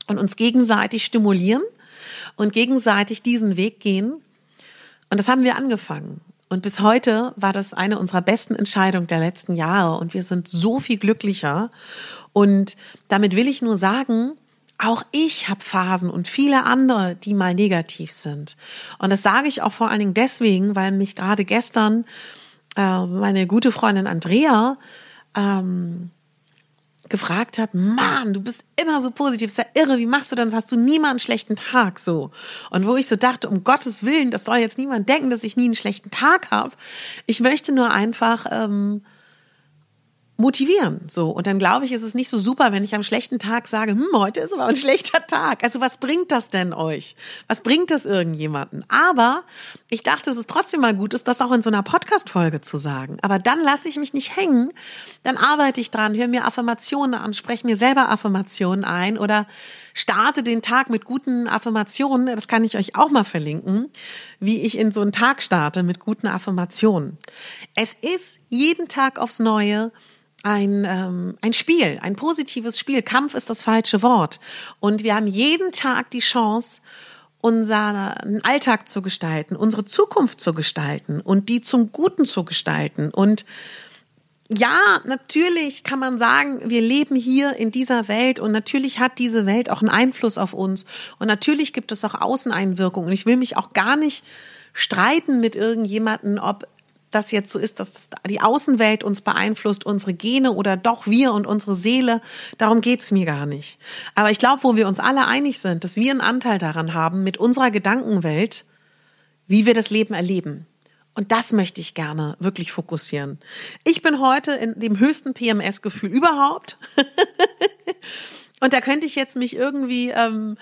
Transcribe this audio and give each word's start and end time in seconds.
und 0.06 0.18
uns 0.18 0.36
gegenseitig 0.36 1.04
stimulieren 1.04 1.62
und 2.36 2.52
gegenseitig 2.52 3.22
diesen 3.22 3.56
Weg 3.56 3.80
gehen? 3.80 4.12
Und 5.10 5.18
das 5.18 5.28
haben 5.28 5.44
wir 5.44 5.56
angefangen. 5.56 6.20
Und 6.48 6.62
bis 6.62 6.80
heute 6.80 7.32
war 7.36 7.52
das 7.52 7.74
eine 7.74 7.98
unserer 7.98 8.22
besten 8.22 8.54
Entscheidungen 8.54 9.08
der 9.08 9.18
letzten 9.18 9.54
Jahre 9.54 9.98
und 9.98 10.14
wir 10.14 10.22
sind 10.22 10.46
so 10.46 10.78
viel 10.78 10.96
glücklicher. 10.96 11.70
Und 12.32 12.76
damit 13.08 13.34
will 13.34 13.48
ich 13.48 13.62
nur 13.62 13.76
sagen, 13.76 14.32
auch 14.78 15.02
ich 15.10 15.48
habe 15.48 15.62
Phasen 15.62 16.10
und 16.10 16.28
viele 16.28 16.64
andere, 16.64 17.16
die 17.16 17.34
mal 17.34 17.54
negativ 17.54 18.12
sind. 18.12 18.56
Und 18.98 19.10
das 19.10 19.22
sage 19.22 19.48
ich 19.48 19.62
auch 19.62 19.72
vor 19.72 19.88
allen 19.88 20.00
Dingen 20.00 20.14
deswegen, 20.14 20.76
weil 20.76 20.92
mich 20.92 21.16
gerade 21.16 21.44
gestern 21.44 22.04
äh, 22.76 23.06
meine 23.06 23.46
gute 23.46 23.72
Freundin 23.72 24.06
Andrea 24.06 24.76
ähm, 25.34 26.10
gefragt 27.08 27.58
hat, 27.58 27.74
Mann, 27.74 28.32
du 28.32 28.40
bist 28.40 28.64
immer 28.80 29.00
so 29.00 29.10
positiv, 29.10 29.48
ist 29.48 29.58
ja 29.58 29.66
irre, 29.74 29.98
wie 29.98 30.06
machst 30.06 30.32
du 30.32 30.36
das? 30.36 30.54
Hast 30.54 30.70
du 30.72 30.76
nie 30.76 30.98
mal 30.98 31.10
einen 31.10 31.18
schlechten 31.18 31.56
Tag 31.56 31.98
so? 31.98 32.30
Und 32.70 32.86
wo 32.86 32.96
ich 32.96 33.06
so 33.06 33.16
dachte, 33.16 33.48
um 33.48 33.64
Gottes 33.64 34.04
Willen, 34.04 34.30
das 34.30 34.44
soll 34.44 34.58
jetzt 34.58 34.78
niemand 34.78 35.08
denken, 35.08 35.30
dass 35.30 35.44
ich 35.44 35.56
nie 35.56 35.64
einen 35.64 35.74
schlechten 35.74 36.10
Tag 36.10 36.50
habe. 36.50 36.72
Ich 37.26 37.40
möchte 37.40 37.72
nur 37.72 37.90
einfach 37.90 38.46
ähm, 38.50 39.02
motivieren. 40.38 41.00
So. 41.08 41.30
Und 41.30 41.46
dann 41.46 41.58
glaube 41.58 41.86
ich, 41.86 41.92
ist 41.92 42.02
es 42.02 42.14
nicht 42.14 42.28
so 42.28 42.36
super, 42.36 42.72
wenn 42.72 42.84
ich 42.84 42.94
am 42.94 43.02
schlechten 43.02 43.38
Tag 43.38 43.68
sage, 43.68 43.92
hm, 43.92 44.08
heute 44.14 44.40
ist 44.40 44.52
aber 44.52 44.66
ein 44.66 44.76
schlechter 44.76 45.26
Tag. 45.26 45.64
Also 45.64 45.80
was 45.80 45.96
bringt 45.96 46.30
das 46.30 46.50
denn 46.50 46.72
euch? 46.72 47.16
Was 47.48 47.62
bringt 47.62 47.90
das 47.90 48.04
irgendjemanden? 48.04 48.84
Aber 48.88 49.44
ich 49.88 50.02
dachte, 50.02 50.30
es 50.30 50.36
ist 50.36 50.50
trotzdem 50.50 50.80
mal 50.80 50.94
gut, 50.94 51.14
ist 51.14 51.26
das 51.26 51.40
auch 51.40 51.52
in 51.52 51.62
so 51.62 51.70
einer 51.70 51.82
Podcast-Folge 51.82 52.60
zu 52.60 52.76
sagen. 52.76 53.16
Aber 53.22 53.38
dann 53.38 53.62
lasse 53.62 53.88
ich 53.88 53.96
mich 53.96 54.12
nicht 54.12 54.36
hängen. 54.36 54.72
Dann 55.22 55.38
arbeite 55.38 55.80
ich 55.80 55.90
dran, 55.90 56.14
höre 56.14 56.28
mir 56.28 56.44
Affirmationen 56.44 57.14
an, 57.14 57.32
spreche 57.32 57.66
mir 57.66 57.76
selber 57.76 58.10
Affirmationen 58.10 58.84
ein 58.84 59.16
oder 59.16 59.46
starte 59.94 60.42
den 60.42 60.60
Tag 60.60 60.90
mit 60.90 61.06
guten 61.06 61.48
Affirmationen. 61.48 62.26
Das 62.26 62.48
kann 62.48 62.64
ich 62.64 62.76
euch 62.76 62.94
auch 62.94 63.10
mal 63.10 63.24
verlinken, 63.24 63.88
wie 64.38 64.60
ich 64.60 64.76
in 64.76 64.92
so 64.92 65.00
einen 65.00 65.12
Tag 65.12 65.42
starte 65.42 65.82
mit 65.82 66.00
guten 66.00 66.26
Affirmationen. 66.26 67.16
Es 67.74 67.94
ist 67.94 68.38
jeden 68.50 68.88
Tag 68.88 69.18
aufs 69.18 69.38
Neue 69.38 69.92
ein, 70.42 70.84
ähm, 70.88 71.38
ein 71.40 71.52
Spiel, 71.52 71.98
ein 72.02 72.16
positives 72.16 72.78
Spiel. 72.78 73.02
Kampf 73.02 73.34
ist 73.34 73.50
das 73.50 73.62
falsche 73.62 74.02
Wort. 74.02 74.38
Und 74.80 75.02
wir 75.02 75.14
haben 75.14 75.26
jeden 75.26 75.72
Tag 75.72 76.10
die 76.10 76.20
Chance, 76.20 76.80
unseren 77.40 78.40
Alltag 78.42 78.88
zu 78.88 79.02
gestalten, 79.02 79.56
unsere 79.56 79.84
Zukunft 79.84 80.40
zu 80.40 80.52
gestalten 80.54 81.20
und 81.20 81.48
die 81.48 81.60
zum 81.60 81.92
Guten 81.92 82.24
zu 82.24 82.44
gestalten. 82.44 83.10
Und 83.10 83.44
ja, 84.48 85.00
natürlich 85.04 85.84
kann 85.84 85.98
man 85.98 86.18
sagen, 86.18 86.70
wir 86.70 86.80
leben 86.80 87.16
hier 87.16 87.54
in 87.56 87.70
dieser 87.70 88.08
Welt 88.08 88.40
und 88.40 88.52
natürlich 88.52 88.98
hat 88.98 89.18
diese 89.18 89.44
Welt 89.46 89.70
auch 89.70 89.80
einen 89.80 89.90
Einfluss 89.90 90.38
auf 90.38 90.54
uns 90.54 90.86
und 91.18 91.26
natürlich 91.26 91.72
gibt 91.72 91.92
es 91.92 92.04
auch 92.04 92.14
Außeneinwirkungen. 92.14 93.08
Und 93.08 93.12
ich 93.12 93.26
will 93.26 93.36
mich 93.36 93.56
auch 93.56 93.72
gar 93.72 93.96
nicht 93.96 94.24
streiten 94.72 95.40
mit 95.40 95.56
irgendjemanden, 95.56 96.38
ob 96.38 96.66
das 97.16 97.30
jetzt 97.30 97.50
so 97.50 97.58
ist, 97.58 97.80
dass 97.80 98.10
die 98.28 98.40
Außenwelt 98.40 99.02
uns 99.02 99.22
beeinflusst, 99.22 99.86
unsere 99.86 100.14
Gene 100.14 100.52
oder 100.52 100.76
doch 100.76 101.06
wir 101.06 101.32
und 101.32 101.46
unsere 101.46 101.74
Seele. 101.74 102.20
Darum 102.58 102.80
geht's 102.80 103.10
mir 103.10 103.24
gar 103.24 103.46
nicht. 103.46 103.78
Aber 104.14 104.30
ich 104.30 104.38
glaube, 104.38 104.62
wo 104.62 104.76
wir 104.76 104.86
uns 104.86 105.00
alle 105.00 105.26
einig 105.26 105.58
sind, 105.58 105.82
dass 105.82 105.96
wir 105.96 106.10
einen 106.10 106.20
Anteil 106.20 106.58
daran 106.58 106.94
haben, 106.94 107.24
mit 107.24 107.38
unserer 107.38 107.70
Gedankenwelt, 107.70 108.64
wie 109.46 109.66
wir 109.66 109.74
das 109.74 109.90
Leben 109.90 110.14
erleben. 110.14 110.66
Und 111.14 111.32
das 111.32 111.52
möchte 111.52 111.80
ich 111.80 111.94
gerne 111.94 112.36
wirklich 112.40 112.72
fokussieren. 112.72 113.38
Ich 113.84 114.02
bin 114.02 114.20
heute 114.20 114.52
in 114.52 114.78
dem 114.78 114.98
höchsten 114.98 115.32
PMS-Gefühl 115.32 116.10
überhaupt. 116.10 116.76
Und 118.60 118.72
da 118.72 118.80
könnte 118.80 119.06
ich 119.06 119.14
jetzt 119.14 119.36
mich 119.36 119.56
irgendwie 119.56 120.10
ähm, 120.10 120.56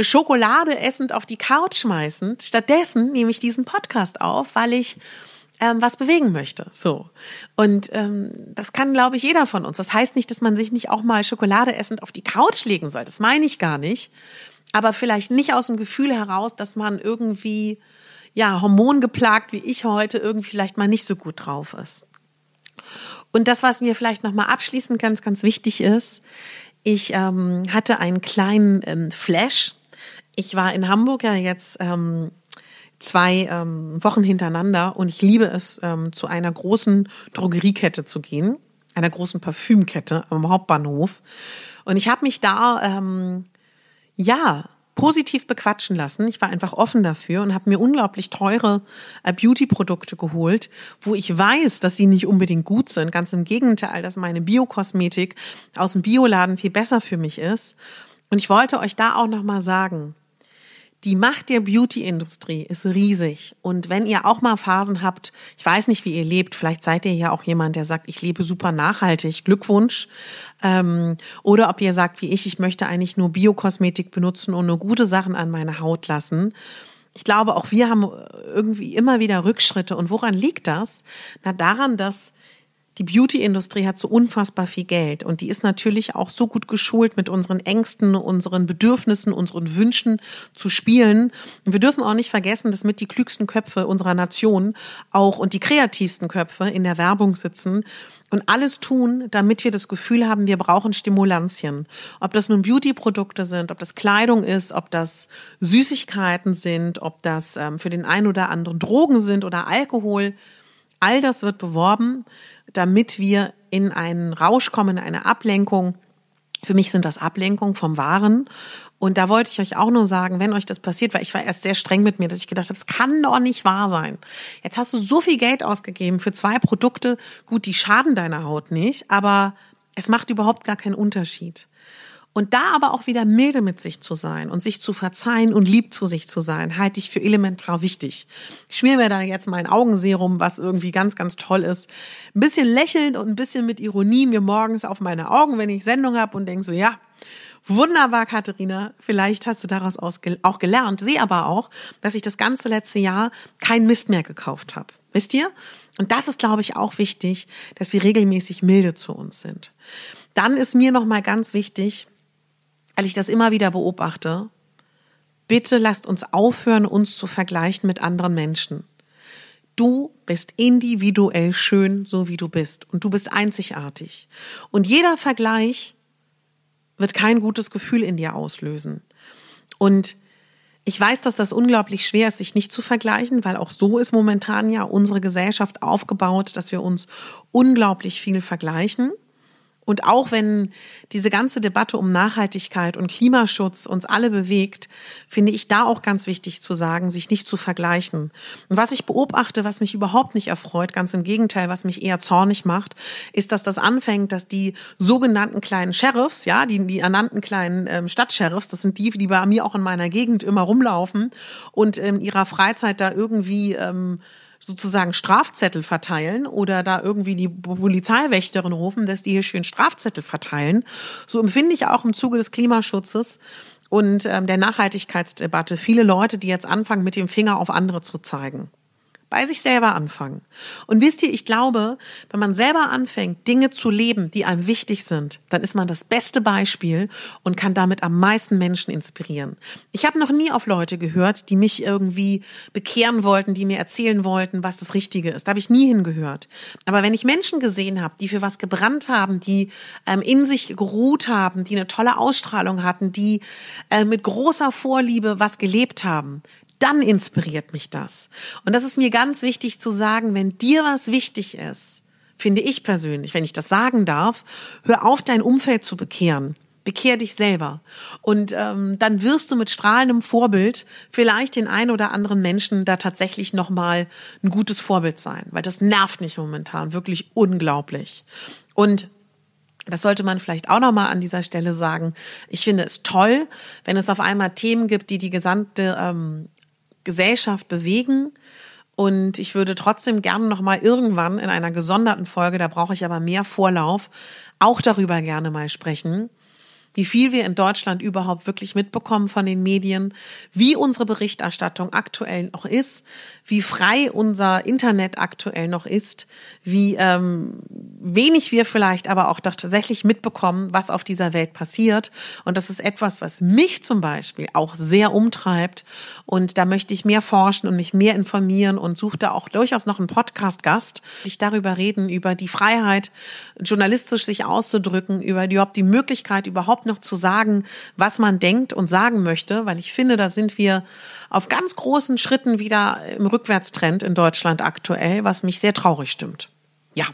Schokolade 0.00 0.78
essend 0.78 1.12
auf 1.12 1.26
die 1.26 1.36
Couch 1.36 1.76
schmeißen. 1.76 2.38
Stattdessen 2.40 3.12
nehme 3.12 3.30
ich 3.30 3.40
diesen 3.40 3.64
Podcast 3.64 4.20
auf, 4.20 4.54
weil 4.54 4.72
ich 4.72 4.96
ähm, 5.60 5.80
was 5.80 5.96
bewegen 5.96 6.32
möchte. 6.32 6.66
So. 6.72 7.08
Und 7.56 7.88
ähm, 7.92 8.32
das 8.54 8.72
kann, 8.72 8.92
glaube 8.92 9.16
ich, 9.16 9.22
jeder 9.22 9.46
von 9.46 9.64
uns. 9.64 9.76
Das 9.76 9.92
heißt 9.92 10.16
nicht, 10.16 10.30
dass 10.30 10.40
man 10.40 10.56
sich 10.56 10.72
nicht 10.72 10.90
auch 10.90 11.02
mal 11.02 11.24
Schokolade 11.24 11.74
essend 11.74 12.02
auf 12.02 12.12
die 12.12 12.22
Couch 12.22 12.64
legen 12.64 12.90
soll. 12.90 13.04
Das 13.04 13.20
meine 13.20 13.44
ich 13.44 13.58
gar 13.58 13.78
nicht. 13.78 14.12
Aber 14.72 14.92
vielleicht 14.92 15.30
nicht 15.30 15.54
aus 15.54 15.68
dem 15.68 15.76
Gefühl 15.76 16.12
heraus, 16.12 16.56
dass 16.56 16.76
man 16.76 16.98
irgendwie, 16.98 17.78
ja, 18.34 18.60
hormongeplagt 18.60 19.52
wie 19.52 19.58
ich 19.58 19.84
heute 19.84 20.18
irgendwie 20.18 20.50
vielleicht 20.50 20.76
mal 20.76 20.88
nicht 20.88 21.06
so 21.06 21.16
gut 21.16 21.46
drauf 21.46 21.74
ist. 21.74 22.06
Und 23.32 23.48
das, 23.48 23.62
was 23.62 23.80
mir 23.80 23.94
vielleicht 23.94 24.22
nochmal 24.22 24.46
abschließend 24.46 25.00
ganz, 25.00 25.22
ganz 25.22 25.42
wichtig 25.42 25.80
ist, 25.80 26.22
ich 26.82 27.12
ähm, 27.14 27.64
hatte 27.72 27.98
einen 27.98 28.20
kleinen 28.20 28.82
ähm, 28.86 29.10
Flash. 29.10 29.74
Ich 30.36 30.54
war 30.54 30.72
in 30.72 30.88
Hamburg 30.88 31.24
ja 31.24 31.34
jetzt 31.34 31.78
ähm, 31.80 32.30
zwei 32.98 33.48
ähm, 33.50 34.02
Wochen 34.02 34.22
hintereinander 34.22 34.96
und 34.96 35.08
ich 35.08 35.22
liebe 35.22 35.44
es, 35.44 35.80
ähm, 35.82 36.12
zu 36.12 36.26
einer 36.26 36.50
großen 36.50 37.08
Drogeriekette 37.32 38.04
zu 38.04 38.20
gehen, 38.20 38.56
einer 38.94 39.10
großen 39.10 39.40
Parfümkette 39.40 40.24
am 40.30 40.48
Hauptbahnhof. 40.48 41.22
Und 41.84 41.96
ich 41.96 42.08
habe 42.08 42.24
mich 42.24 42.40
da, 42.40 42.80
ähm, 42.82 43.44
ja, 44.16 44.64
positiv 44.96 45.46
bequatschen 45.46 45.94
lassen. 45.94 46.26
Ich 46.26 46.40
war 46.40 46.48
einfach 46.48 46.72
offen 46.72 47.02
dafür 47.02 47.42
und 47.42 47.54
habe 47.54 47.68
mir 47.68 47.78
unglaublich 47.78 48.30
teure 48.30 48.80
äh, 49.22 49.32
Beauty-Produkte 49.32 50.16
geholt, 50.16 50.70
wo 51.02 51.14
ich 51.14 51.36
weiß, 51.36 51.80
dass 51.80 51.96
sie 51.96 52.06
nicht 52.06 52.26
unbedingt 52.26 52.64
gut 52.64 52.88
sind. 52.88 53.12
Ganz 53.12 53.32
im 53.34 53.44
Gegenteil, 53.44 54.02
dass 54.02 54.16
meine 54.16 54.40
Biokosmetik 54.40 55.36
aus 55.76 55.92
dem 55.92 56.02
Bioladen 56.02 56.56
viel 56.56 56.70
besser 56.70 57.02
für 57.02 57.18
mich 57.18 57.38
ist. 57.38 57.76
Und 58.30 58.38
ich 58.38 58.48
wollte 58.48 58.80
euch 58.80 58.96
da 58.96 59.16
auch 59.16 59.28
noch 59.28 59.42
mal 59.42 59.60
sagen, 59.60 60.14
die 61.06 61.14
Macht 61.14 61.50
der 61.50 61.60
Beauty-Industrie 61.60 62.66
ist 62.68 62.84
riesig. 62.84 63.54
Und 63.62 63.88
wenn 63.88 64.06
ihr 64.06 64.26
auch 64.26 64.42
mal 64.42 64.56
Phasen 64.56 65.02
habt, 65.02 65.32
ich 65.56 65.64
weiß 65.64 65.86
nicht, 65.86 66.04
wie 66.04 66.16
ihr 66.16 66.24
lebt, 66.24 66.56
vielleicht 66.56 66.82
seid 66.82 67.06
ihr 67.06 67.14
ja 67.14 67.30
auch 67.30 67.44
jemand, 67.44 67.76
der 67.76 67.84
sagt, 67.84 68.08
ich 68.08 68.22
lebe 68.22 68.42
super 68.42 68.72
nachhaltig, 68.72 69.44
Glückwunsch. 69.44 70.08
Ähm, 70.64 71.16
oder 71.44 71.68
ob 71.68 71.80
ihr 71.80 71.92
sagt, 71.92 72.22
wie 72.22 72.32
ich, 72.32 72.46
ich 72.46 72.58
möchte 72.58 72.88
eigentlich 72.88 73.16
nur 73.16 73.28
Biokosmetik 73.28 74.10
benutzen 74.10 74.52
und 74.52 74.66
nur 74.66 74.78
gute 74.78 75.06
Sachen 75.06 75.36
an 75.36 75.48
meine 75.48 75.78
Haut 75.78 76.08
lassen. 76.08 76.54
Ich 77.14 77.22
glaube, 77.22 77.54
auch 77.54 77.70
wir 77.70 77.88
haben 77.88 78.10
irgendwie 78.52 78.96
immer 78.96 79.20
wieder 79.20 79.44
Rückschritte. 79.44 79.96
Und 79.96 80.10
woran 80.10 80.34
liegt 80.34 80.66
das? 80.66 81.04
Na, 81.44 81.52
daran, 81.52 81.96
dass 81.96 82.32
die 82.98 83.04
Beauty-Industrie 83.04 83.86
hat 83.86 83.98
so 83.98 84.08
unfassbar 84.08 84.66
viel 84.66 84.84
Geld 84.84 85.22
und 85.22 85.42
die 85.42 85.48
ist 85.48 85.62
natürlich 85.62 86.14
auch 86.14 86.30
so 86.30 86.46
gut 86.46 86.66
geschult, 86.66 87.16
mit 87.16 87.28
unseren 87.28 87.60
Ängsten, 87.60 88.14
unseren 88.14 88.64
Bedürfnissen, 88.64 89.32
unseren 89.32 89.76
Wünschen 89.76 90.20
zu 90.54 90.70
spielen. 90.70 91.30
Und 91.66 91.72
wir 91.72 91.80
dürfen 91.80 92.02
auch 92.02 92.14
nicht 92.14 92.30
vergessen, 92.30 92.70
dass 92.70 92.84
mit 92.84 93.00
die 93.00 93.06
klügsten 93.06 93.46
Köpfe 93.46 93.86
unserer 93.86 94.14
Nation 94.14 94.74
auch 95.10 95.38
und 95.38 95.52
die 95.52 95.60
kreativsten 95.60 96.28
Köpfe 96.28 96.68
in 96.68 96.84
der 96.84 96.96
Werbung 96.96 97.36
sitzen 97.36 97.84
und 98.30 98.48
alles 98.48 98.80
tun, 98.80 99.28
damit 99.30 99.62
wir 99.62 99.70
das 99.70 99.88
Gefühl 99.88 100.26
haben, 100.26 100.46
wir 100.46 100.56
brauchen 100.56 100.92
Stimulantien. 100.92 101.86
Ob 102.20 102.32
das 102.32 102.48
nun 102.48 102.62
Beauty-Produkte 102.62 103.44
sind, 103.44 103.70
ob 103.70 103.78
das 103.78 103.94
Kleidung 103.94 104.42
ist, 104.42 104.72
ob 104.72 104.90
das 104.90 105.28
Süßigkeiten 105.60 106.54
sind, 106.54 107.02
ob 107.02 107.22
das 107.22 107.56
ähm, 107.56 107.78
für 107.78 107.90
den 107.90 108.04
einen 108.04 108.26
oder 108.26 108.48
anderen 108.48 108.78
Drogen 108.78 109.20
sind 109.20 109.44
oder 109.44 109.68
Alkohol. 109.68 110.34
All 110.98 111.20
das 111.20 111.42
wird 111.42 111.58
beworben 111.58 112.24
damit 112.72 113.18
wir 113.18 113.52
in 113.70 113.92
einen 113.92 114.32
Rausch 114.32 114.72
kommen, 114.72 114.96
in 114.96 115.02
eine 115.02 115.26
Ablenkung. 115.26 115.96
Für 116.62 116.74
mich 116.74 116.90
sind 116.90 117.04
das 117.04 117.18
Ablenkungen 117.18 117.74
vom 117.74 117.96
Wahren. 117.96 118.48
Und 118.98 119.18
da 119.18 119.28
wollte 119.28 119.50
ich 119.50 119.60
euch 119.60 119.76
auch 119.76 119.90
nur 119.90 120.06
sagen, 120.06 120.40
wenn 120.40 120.54
euch 120.54 120.64
das 120.64 120.80
passiert, 120.80 121.12
weil 121.12 121.22
ich 121.22 121.34
war 121.34 121.42
erst 121.42 121.62
sehr 121.62 121.74
streng 121.74 122.02
mit 122.02 122.18
mir, 122.18 122.28
dass 122.28 122.38
ich 122.38 122.46
gedacht 122.46 122.68
habe, 122.68 122.78
es 122.78 122.86
kann 122.86 123.22
doch 123.22 123.38
nicht 123.38 123.64
wahr 123.64 123.90
sein. 123.90 124.18
Jetzt 124.62 124.78
hast 124.78 124.92
du 124.92 124.98
so 124.98 125.20
viel 125.20 125.36
Geld 125.36 125.62
ausgegeben 125.62 126.18
für 126.18 126.32
zwei 126.32 126.58
Produkte. 126.58 127.18
Gut, 127.44 127.66
die 127.66 127.74
schaden 127.74 128.14
deiner 128.14 128.44
Haut 128.44 128.70
nicht, 128.70 129.10
aber 129.10 129.54
es 129.94 130.08
macht 130.08 130.30
überhaupt 130.30 130.64
gar 130.64 130.76
keinen 130.76 130.94
Unterschied. 130.94 131.68
Und 132.36 132.52
da 132.52 132.74
aber 132.74 132.92
auch 132.92 133.06
wieder 133.06 133.24
milde 133.24 133.62
mit 133.62 133.80
sich 133.80 134.02
zu 134.02 134.12
sein 134.12 134.50
und 134.50 134.62
sich 134.62 134.82
zu 134.82 134.92
verzeihen 134.92 135.54
und 135.54 135.66
lieb 135.66 135.94
zu 135.94 136.04
sich 136.04 136.28
zu 136.28 136.40
sein, 136.40 136.76
halte 136.76 137.00
ich 137.00 137.08
für 137.08 137.22
elementar 137.22 137.80
wichtig. 137.80 138.26
Ich 138.68 138.76
schmier 138.76 138.98
mir 138.98 139.08
da 139.08 139.22
jetzt 139.22 139.48
mein 139.48 139.66
Augenserum, 139.66 140.38
was 140.38 140.58
irgendwie 140.58 140.90
ganz, 140.90 141.16
ganz 141.16 141.36
toll 141.36 141.62
ist. 141.62 141.88
Ein 142.34 142.40
bisschen 142.40 142.66
lächelnd 142.66 143.16
und 143.16 143.26
ein 143.26 143.36
bisschen 143.36 143.64
mit 143.64 143.80
Ironie 143.80 144.26
mir 144.26 144.42
morgens 144.42 144.84
auf 144.84 145.00
meine 145.00 145.30
Augen, 145.30 145.56
wenn 145.56 145.70
ich 145.70 145.82
Sendung 145.82 146.18
habe 146.18 146.36
und 146.36 146.44
denke 146.44 146.62
so, 146.62 146.72
ja, 146.72 146.98
Wunderbar, 147.68 148.26
Katharina. 148.26 148.92
Vielleicht 149.00 149.46
hast 149.46 149.64
du 149.64 149.66
daraus 149.66 149.96
auch 149.98 150.58
gelernt. 150.58 151.00
Sehe 151.00 151.20
aber 151.20 151.46
auch, 151.46 151.70
dass 152.00 152.14
ich 152.14 152.22
das 152.22 152.36
ganze 152.36 152.68
letzte 152.68 152.98
Jahr 152.98 153.32
kein 153.60 153.86
Mist 153.86 154.08
mehr 154.08 154.22
gekauft 154.22 154.76
habe. 154.76 154.92
Wisst 155.12 155.32
ihr? 155.32 155.50
Und 155.98 156.12
das 156.12 156.28
ist, 156.28 156.38
glaube 156.38 156.60
ich, 156.60 156.76
auch 156.76 156.98
wichtig, 156.98 157.48
dass 157.74 157.92
wir 157.94 158.04
regelmäßig 158.04 158.62
milde 158.62 158.92
zu 158.92 159.14
uns 159.14 159.40
sind. 159.40 159.72
Dann 160.34 160.58
ist 160.58 160.74
mir 160.74 160.92
noch 160.92 161.06
mal 161.06 161.22
ganz 161.22 161.54
wichtig, 161.54 162.06
weil 162.96 163.04
ich 163.04 163.14
das 163.14 163.28
immer 163.28 163.50
wieder 163.50 163.70
beobachte, 163.70 164.48
bitte 165.46 165.78
lasst 165.78 166.06
uns 166.06 166.32
aufhören, 166.32 166.86
uns 166.86 167.16
zu 167.16 167.26
vergleichen 167.26 167.86
mit 167.86 168.02
anderen 168.02 168.34
Menschen. 168.34 168.84
Du 169.76 170.14
bist 170.24 170.54
individuell 170.56 171.52
schön, 171.52 172.06
so 172.06 172.28
wie 172.28 172.38
du 172.38 172.48
bist. 172.48 172.90
Und 172.92 173.04
du 173.04 173.10
bist 173.10 173.32
einzigartig. 173.32 174.26
Und 174.70 174.86
jeder 174.86 175.18
Vergleich 175.18 175.94
wird 176.96 177.12
kein 177.12 177.40
gutes 177.40 177.70
Gefühl 177.70 178.02
in 178.02 178.16
dir 178.16 178.34
auslösen. 178.34 179.02
Und 179.78 180.16
ich 180.86 180.98
weiß, 180.98 181.20
dass 181.20 181.34
das 181.34 181.52
unglaublich 181.52 182.06
schwer 182.06 182.28
ist, 182.28 182.38
sich 182.38 182.54
nicht 182.54 182.72
zu 182.72 182.80
vergleichen, 182.80 183.44
weil 183.44 183.56
auch 183.56 183.70
so 183.70 183.98
ist 183.98 184.12
momentan 184.12 184.70
ja 184.70 184.82
unsere 184.82 185.20
Gesellschaft 185.20 185.82
aufgebaut, 185.82 186.56
dass 186.56 186.72
wir 186.72 186.82
uns 186.82 187.06
unglaublich 187.52 188.20
viel 188.20 188.40
vergleichen. 188.40 189.12
Und 189.86 190.04
auch 190.04 190.32
wenn 190.32 190.72
diese 191.12 191.30
ganze 191.30 191.60
Debatte 191.60 191.96
um 191.96 192.12
Nachhaltigkeit 192.12 192.96
und 192.96 193.06
Klimaschutz 193.06 193.86
uns 193.86 194.04
alle 194.04 194.30
bewegt, 194.30 194.88
finde 195.28 195.52
ich 195.52 195.68
da 195.68 195.84
auch 195.84 196.02
ganz 196.02 196.26
wichtig 196.26 196.60
zu 196.60 196.74
sagen, 196.74 197.10
sich 197.10 197.30
nicht 197.30 197.46
zu 197.46 197.56
vergleichen. 197.56 198.32
Und 198.68 198.76
was 198.76 198.90
ich 198.90 199.06
beobachte, 199.06 199.64
was 199.64 199.80
mich 199.80 199.94
überhaupt 199.94 200.34
nicht 200.34 200.48
erfreut, 200.48 200.92
ganz 200.92 201.14
im 201.14 201.22
Gegenteil, 201.22 201.68
was 201.68 201.84
mich 201.84 202.02
eher 202.02 202.18
zornig 202.18 202.64
macht, 202.64 202.96
ist, 203.32 203.52
dass 203.52 203.62
das 203.62 203.78
anfängt, 203.78 204.32
dass 204.32 204.48
die 204.48 204.74
sogenannten 204.98 205.60
kleinen 205.60 205.92
Sheriffs, 205.92 206.44
ja, 206.44 206.66
die, 206.66 206.84
die 206.84 206.98
ernannten 206.98 207.40
kleinen 207.40 207.86
ähm, 207.88 208.08
Stadtsheriffs, 208.08 208.68
das 208.68 208.82
sind 208.82 208.98
die, 208.98 209.10
die 209.10 209.28
bei 209.28 209.46
mir 209.46 209.64
auch 209.64 209.76
in 209.76 209.82
meiner 209.82 210.08
Gegend 210.08 210.42
immer 210.42 210.62
rumlaufen 210.62 211.30
und 211.70 211.96
in 211.96 212.20
ihrer 212.20 212.44
Freizeit 212.44 213.00
da 213.00 213.12
irgendwie 213.12 213.74
ähm, 213.74 214.18
sozusagen 214.60 215.12
Strafzettel 215.12 215.82
verteilen 215.82 216.46
oder 216.46 216.82
da 216.82 217.00
irgendwie 217.00 217.36
die 217.36 217.48
Polizeiwächterin 217.48 218.72
rufen, 218.72 219.06
dass 219.06 219.22
die 219.22 219.32
hier 219.32 219.42
schön 219.42 219.64
Strafzettel 219.64 220.22
verteilen. 220.22 220.84
So 221.26 221.40
empfinde 221.40 221.74
ich 221.74 221.86
auch 221.86 222.04
im 222.04 222.14
Zuge 222.14 222.38
des 222.38 222.50
Klimaschutzes 222.50 223.38
und 223.88 224.26
ähm, 224.26 224.46
der 224.46 224.56
Nachhaltigkeitsdebatte 224.56 225.76
viele 225.76 226.02
Leute, 226.02 226.38
die 226.38 226.48
jetzt 226.48 226.66
anfangen, 226.66 227.04
mit 227.04 227.16
dem 227.16 227.28
Finger 227.28 227.58
auf 227.58 227.70
andere 227.70 228.00
zu 228.00 228.18
zeigen 228.18 228.70
bei 229.28 229.46
sich 229.46 229.60
selber 229.60 229.94
anfangen. 229.94 230.42
Und 230.86 231.00
wisst 231.00 231.22
ihr, 231.22 231.32
ich 231.32 231.44
glaube, 231.44 231.98
wenn 232.30 232.38
man 232.38 232.54
selber 232.54 232.90
anfängt, 232.90 233.48
Dinge 233.48 233.70
zu 233.70 233.90
leben, 233.90 234.30
die 234.30 234.44
einem 234.44 234.66
wichtig 234.66 235.04
sind, 235.04 235.40
dann 235.48 235.62
ist 235.62 235.74
man 235.74 235.88
das 235.88 236.04
beste 236.04 236.40
Beispiel 236.40 237.08
und 237.42 237.56
kann 237.56 237.74
damit 237.74 238.02
am 238.04 238.18
meisten 238.18 238.56
Menschen 238.56 238.92
inspirieren. 238.92 239.56
Ich 239.90 240.04
habe 240.04 240.18
noch 240.18 240.30
nie 240.30 240.52
auf 240.52 240.66
Leute 240.66 240.96
gehört, 240.96 241.50
die 241.50 241.56
mich 241.56 241.82
irgendwie 241.82 242.42
bekehren 242.72 243.24
wollten, 243.24 243.54
die 243.54 243.64
mir 243.64 243.78
erzählen 243.78 244.24
wollten, 244.24 244.62
was 244.62 244.76
das 244.76 244.94
Richtige 244.94 245.30
ist. 245.30 245.48
Da 245.48 245.50
habe 245.50 245.58
ich 245.58 245.70
nie 245.70 245.88
hingehört. 245.88 246.46
Aber 246.84 247.02
wenn 247.02 247.14
ich 247.14 247.24
Menschen 247.24 247.58
gesehen 247.58 248.00
habe, 248.00 248.14
die 248.20 248.28
für 248.28 248.42
was 248.42 248.58
gebrannt 248.58 249.08
haben, 249.08 249.40
die 249.40 249.70
ähm, 250.06 250.22
in 250.22 250.46
sich 250.46 250.68
geruht 250.68 251.26
haben, 251.26 251.64
die 251.64 251.74
eine 251.74 251.88
tolle 251.88 252.16
Ausstrahlung 252.16 252.84
hatten, 252.84 253.10
die 253.10 253.40
äh, 253.90 254.04
mit 254.04 254.22
großer 254.22 254.70
Vorliebe 254.70 255.40
was 255.40 255.58
gelebt 255.58 256.04
haben, 256.04 256.42
dann 256.78 257.02
inspiriert 257.02 257.72
mich 257.72 257.90
das. 257.90 258.28
Und 258.64 258.74
das 258.74 258.84
ist 258.84 258.98
mir 258.98 259.10
ganz 259.10 259.42
wichtig 259.42 259.80
zu 259.80 259.90
sagen, 259.90 260.34
wenn 260.34 260.58
dir 260.58 260.84
was 260.84 261.10
wichtig 261.10 261.56
ist, 261.56 262.02
finde 262.38 262.60
ich 262.60 262.82
persönlich, 262.82 263.34
wenn 263.34 263.44
ich 263.44 263.52
das 263.52 263.68
sagen 263.68 264.04
darf, 264.04 264.44
hör 264.84 265.04
auf, 265.04 265.22
dein 265.22 265.42
Umfeld 265.42 265.84
zu 265.84 265.96
bekehren. 265.96 266.54
Bekehr 266.84 267.16
dich 267.16 267.34
selber. 267.34 267.80
Und 268.22 268.54
ähm, 268.56 268.96
dann 269.00 269.22
wirst 269.22 269.50
du 269.50 269.56
mit 269.56 269.70
strahlendem 269.70 270.22
Vorbild 270.22 270.86
vielleicht 271.10 271.56
den 271.56 271.66
ein 271.66 271.90
oder 271.90 272.12
anderen 272.12 272.40
Menschen 272.40 272.84
da 272.84 272.96
tatsächlich 272.96 273.52
nochmal 273.52 274.06
ein 274.44 274.50
gutes 274.50 274.78
Vorbild 274.78 275.18
sein. 275.18 275.46
Weil 275.50 275.62
das 275.62 275.80
nervt 275.80 276.20
mich 276.20 276.38
momentan 276.38 276.92
wirklich 276.92 277.30
unglaublich. 277.34 278.24
Und 278.74 279.08
das 279.86 280.02
sollte 280.02 280.22
man 280.22 280.38
vielleicht 280.38 280.68
auch 280.68 280.78
nochmal 280.78 281.10
an 281.10 281.20
dieser 281.20 281.42
Stelle 281.42 281.72
sagen. 281.72 282.14
Ich 282.48 282.60
finde 282.60 282.84
es 282.84 283.02
toll, 283.02 283.48
wenn 283.84 283.96
es 283.96 284.08
auf 284.08 284.20
einmal 284.20 284.50
Themen 284.50 284.86
gibt, 284.86 285.10
die 285.10 285.18
die 285.18 285.30
gesamte 285.30 285.96
ähm, 285.98 286.48
Gesellschaft 287.06 287.68
bewegen. 287.68 288.32
Und 288.96 289.38
ich 289.38 289.54
würde 289.54 289.74
trotzdem 289.74 290.20
gerne 290.20 290.46
noch 290.46 290.60
mal 290.60 290.78
irgendwann 290.78 291.38
in 291.38 291.48
einer 291.48 291.70
gesonderten 291.70 292.26
Folge, 292.26 292.58
da 292.58 292.68
brauche 292.68 292.92
ich 292.92 293.04
aber 293.04 293.20
mehr 293.20 293.44
Vorlauf, 293.44 294.10
auch 294.58 294.82
darüber 294.82 295.22
gerne 295.22 295.50
mal 295.50 295.68
sprechen, 295.68 296.30
wie 296.96 297.04
viel 297.04 297.30
wir 297.30 297.44
in 297.44 297.54
Deutschland 297.54 298.00
überhaupt 298.00 298.46
wirklich 298.46 298.74
mitbekommen 298.74 299.28
von 299.28 299.44
den 299.44 299.62
Medien, 299.62 300.14
wie 300.52 300.74
unsere 300.74 301.04
Berichterstattung 301.04 301.92
aktuell 301.92 302.48
noch 302.54 302.64
ist, 302.64 303.04
wie 303.44 303.60
frei 303.60 304.10
unser 304.10 304.64
Internet 304.64 305.18
aktuell 305.18 305.68
noch 305.68 305.84
ist, 305.84 306.26
wie 306.64 306.96
ähm, 306.96 307.60
wenig 307.68 308.50
wir 308.50 308.64
vielleicht 308.64 309.08
aber 309.08 309.28
auch 309.28 309.40
tatsächlich 309.40 310.04
mitbekommen, 310.04 310.72
was 310.72 310.88
auf 310.88 311.04
dieser 311.04 311.34
Welt 311.34 311.52
passiert. 311.52 312.10
Und 312.46 312.56
das 312.56 312.70
ist 312.70 312.82
etwas, 312.82 313.20
was 313.20 313.42
mich 313.42 313.82
zum 313.82 314.00
Beispiel 314.00 314.46
auch 314.54 314.74
sehr 314.74 315.12
umtreibt. 315.12 315.84
Und 316.24 316.56
da 316.56 316.64
möchte 316.64 316.94
ich 316.94 317.04
mehr 317.04 317.20
forschen 317.20 317.68
und 317.68 317.76
mich 317.76 317.92
mehr 317.92 318.14
informieren 318.14 318.78
und 318.78 318.96
suche 318.96 319.18
da 319.18 319.32
auch 319.32 319.50
durchaus 319.50 319.84
noch 319.84 319.98
einen 319.98 320.08
Podcast-Gast, 320.08 321.02
ich 321.24 321.36
darüber 321.36 321.76
reden, 321.76 322.08
über 322.08 322.34
die 322.34 322.48
Freiheit, 322.48 323.10
journalistisch 323.60 324.24
sich 324.24 324.46
auszudrücken, 324.46 325.20
über 325.20 325.46
die, 325.46 325.62
die 325.74 325.82
Möglichkeit, 325.82 326.46
überhaupt 326.46 326.85
noch 326.86 327.00
zu 327.00 327.16
sagen, 327.16 327.64
was 327.96 328.18
man 328.18 328.38
denkt 328.38 328.72
und 328.72 328.88
sagen 328.88 329.22
möchte, 329.22 329.66
weil 329.66 329.78
ich 329.78 329.92
finde, 329.92 330.16
da 330.16 330.28
sind 330.28 330.58
wir 330.58 330.84
auf 331.28 331.48
ganz 331.48 331.76
großen 331.76 332.18
Schritten 332.18 332.58
wieder 332.58 333.00
im 333.16 333.26
Rückwärtstrend 333.26 334.02
in 334.02 334.14
Deutschland 334.14 334.62
aktuell, 334.62 335.24
was 335.24 335.42
mich 335.42 335.60
sehr 335.60 335.74
traurig 335.74 336.10
stimmt. 336.10 336.50
Ja. 336.94 337.06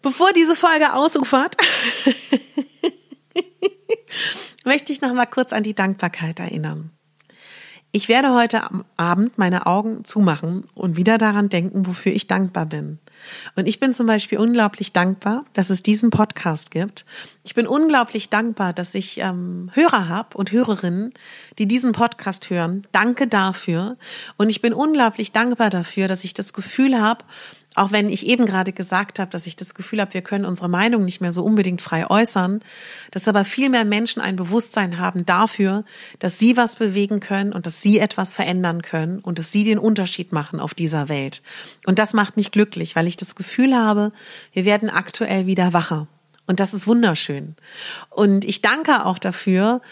Bevor 0.00 0.32
diese 0.32 0.56
Folge 0.56 0.94
ausufert, 0.94 1.56
möchte 4.64 4.92
ich 4.92 5.00
noch 5.00 5.12
mal 5.12 5.26
kurz 5.26 5.52
an 5.52 5.62
die 5.62 5.74
Dankbarkeit 5.74 6.38
erinnern. 6.38 6.90
Ich 7.90 8.10
werde 8.10 8.34
heute 8.34 8.62
Abend 8.98 9.38
meine 9.38 9.64
Augen 9.64 10.04
zumachen 10.04 10.64
und 10.74 10.98
wieder 10.98 11.16
daran 11.16 11.48
denken, 11.48 11.86
wofür 11.86 12.12
ich 12.12 12.26
dankbar 12.26 12.66
bin. 12.66 12.98
Und 13.56 13.66
ich 13.66 13.80
bin 13.80 13.94
zum 13.94 14.06
Beispiel 14.06 14.36
unglaublich 14.36 14.92
dankbar, 14.92 15.46
dass 15.54 15.70
es 15.70 15.82
diesen 15.82 16.10
Podcast 16.10 16.70
gibt. 16.70 17.06
Ich 17.44 17.54
bin 17.54 17.66
unglaublich 17.66 18.28
dankbar, 18.28 18.74
dass 18.74 18.94
ich 18.94 19.20
ähm, 19.20 19.70
Hörer 19.72 20.06
habe 20.08 20.36
und 20.36 20.52
Hörerinnen, 20.52 21.14
die 21.58 21.66
diesen 21.66 21.92
Podcast 21.92 22.50
hören. 22.50 22.86
Danke 22.92 23.26
dafür. 23.26 23.96
Und 24.36 24.50
ich 24.50 24.60
bin 24.60 24.74
unglaublich 24.74 25.32
dankbar 25.32 25.70
dafür, 25.70 26.08
dass 26.08 26.24
ich 26.24 26.34
das 26.34 26.52
Gefühl 26.52 27.00
habe, 27.00 27.24
auch 27.74 27.92
wenn 27.92 28.08
ich 28.08 28.26
eben 28.26 28.46
gerade 28.46 28.72
gesagt 28.72 29.18
habe, 29.18 29.30
dass 29.30 29.46
ich 29.46 29.54
das 29.54 29.74
Gefühl 29.74 30.00
habe, 30.00 30.14
wir 30.14 30.22
können 30.22 30.44
unsere 30.44 30.68
Meinung 30.68 31.04
nicht 31.04 31.20
mehr 31.20 31.32
so 31.32 31.44
unbedingt 31.44 31.82
frei 31.82 32.08
äußern, 32.08 32.60
dass 33.10 33.28
aber 33.28 33.44
viel 33.44 33.68
mehr 33.68 33.84
Menschen 33.84 34.20
ein 34.20 34.36
Bewusstsein 34.36 34.98
haben 34.98 35.26
dafür, 35.26 35.84
dass 36.18 36.38
sie 36.38 36.56
was 36.56 36.76
bewegen 36.76 37.20
können 37.20 37.52
und 37.52 37.66
dass 37.66 37.82
sie 37.82 37.98
etwas 37.98 38.34
verändern 38.34 38.82
können 38.82 39.20
und 39.20 39.38
dass 39.38 39.52
sie 39.52 39.64
den 39.64 39.78
Unterschied 39.78 40.32
machen 40.32 40.60
auf 40.60 40.74
dieser 40.74 41.08
Welt. 41.08 41.42
Und 41.86 41.98
das 41.98 42.14
macht 42.14 42.36
mich 42.36 42.50
glücklich, 42.50 42.96
weil 42.96 43.06
ich 43.06 43.16
das 43.16 43.36
Gefühl 43.36 43.76
habe, 43.76 44.12
wir 44.52 44.64
werden 44.64 44.90
aktuell 44.90 45.46
wieder 45.46 45.72
wacher. 45.72 46.08
Und 46.46 46.60
das 46.60 46.72
ist 46.74 46.86
wunderschön. 46.86 47.54
Und 48.08 48.44
ich 48.44 48.62
danke 48.62 49.04
auch 49.04 49.18
dafür, 49.18 49.82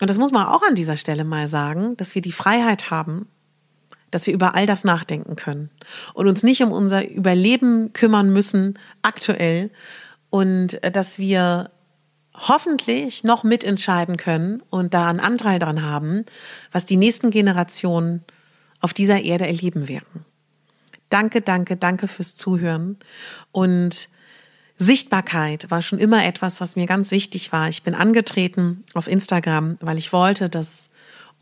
und 0.00 0.10
das 0.10 0.18
muss 0.18 0.32
man 0.32 0.46
auch 0.46 0.62
an 0.62 0.74
dieser 0.74 0.96
Stelle 0.96 1.24
mal 1.24 1.48
sagen, 1.48 1.96
dass 1.96 2.14
wir 2.14 2.22
die 2.22 2.32
Freiheit 2.32 2.90
haben, 2.90 3.28
dass 4.12 4.26
wir 4.28 4.34
über 4.34 4.54
all 4.54 4.66
das 4.66 4.84
nachdenken 4.84 5.34
können 5.34 5.70
und 6.14 6.28
uns 6.28 6.44
nicht 6.44 6.62
um 6.62 6.70
unser 6.70 7.08
Überleben 7.08 7.92
kümmern 7.92 8.32
müssen 8.32 8.78
aktuell 9.02 9.70
und 10.30 10.82
äh, 10.84 10.92
dass 10.92 11.18
wir 11.18 11.70
hoffentlich 12.34 13.24
noch 13.24 13.42
mitentscheiden 13.42 14.16
können 14.16 14.62
und 14.70 14.94
da 14.94 15.08
einen 15.08 15.20
Anteil 15.20 15.58
dran 15.58 15.82
haben, 15.82 16.24
was 16.70 16.86
die 16.86 16.96
nächsten 16.96 17.30
Generationen 17.30 18.24
auf 18.80 18.94
dieser 18.94 19.20
Erde 19.20 19.46
erleben 19.46 19.88
werden. 19.88 20.24
Danke, 21.08 21.42
danke, 21.42 21.76
danke 21.76 22.08
fürs 22.08 22.36
Zuhören 22.36 22.98
und 23.50 24.08
Sichtbarkeit 24.78 25.70
war 25.70 25.82
schon 25.82 25.98
immer 25.98 26.24
etwas, 26.24 26.60
was 26.60 26.76
mir 26.76 26.86
ganz 26.86 27.10
wichtig 27.10 27.52
war. 27.52 27.68
Ich 27.68 27.82
bin 27.82 27.94
angetreten 27.94 28.84
auf 28.94 29.06
Instagram, 29.06 29.78
weil 29.80 29.98
ich 29.98 30.12
wollte, 30.12 30.48
dass 30.48 30.90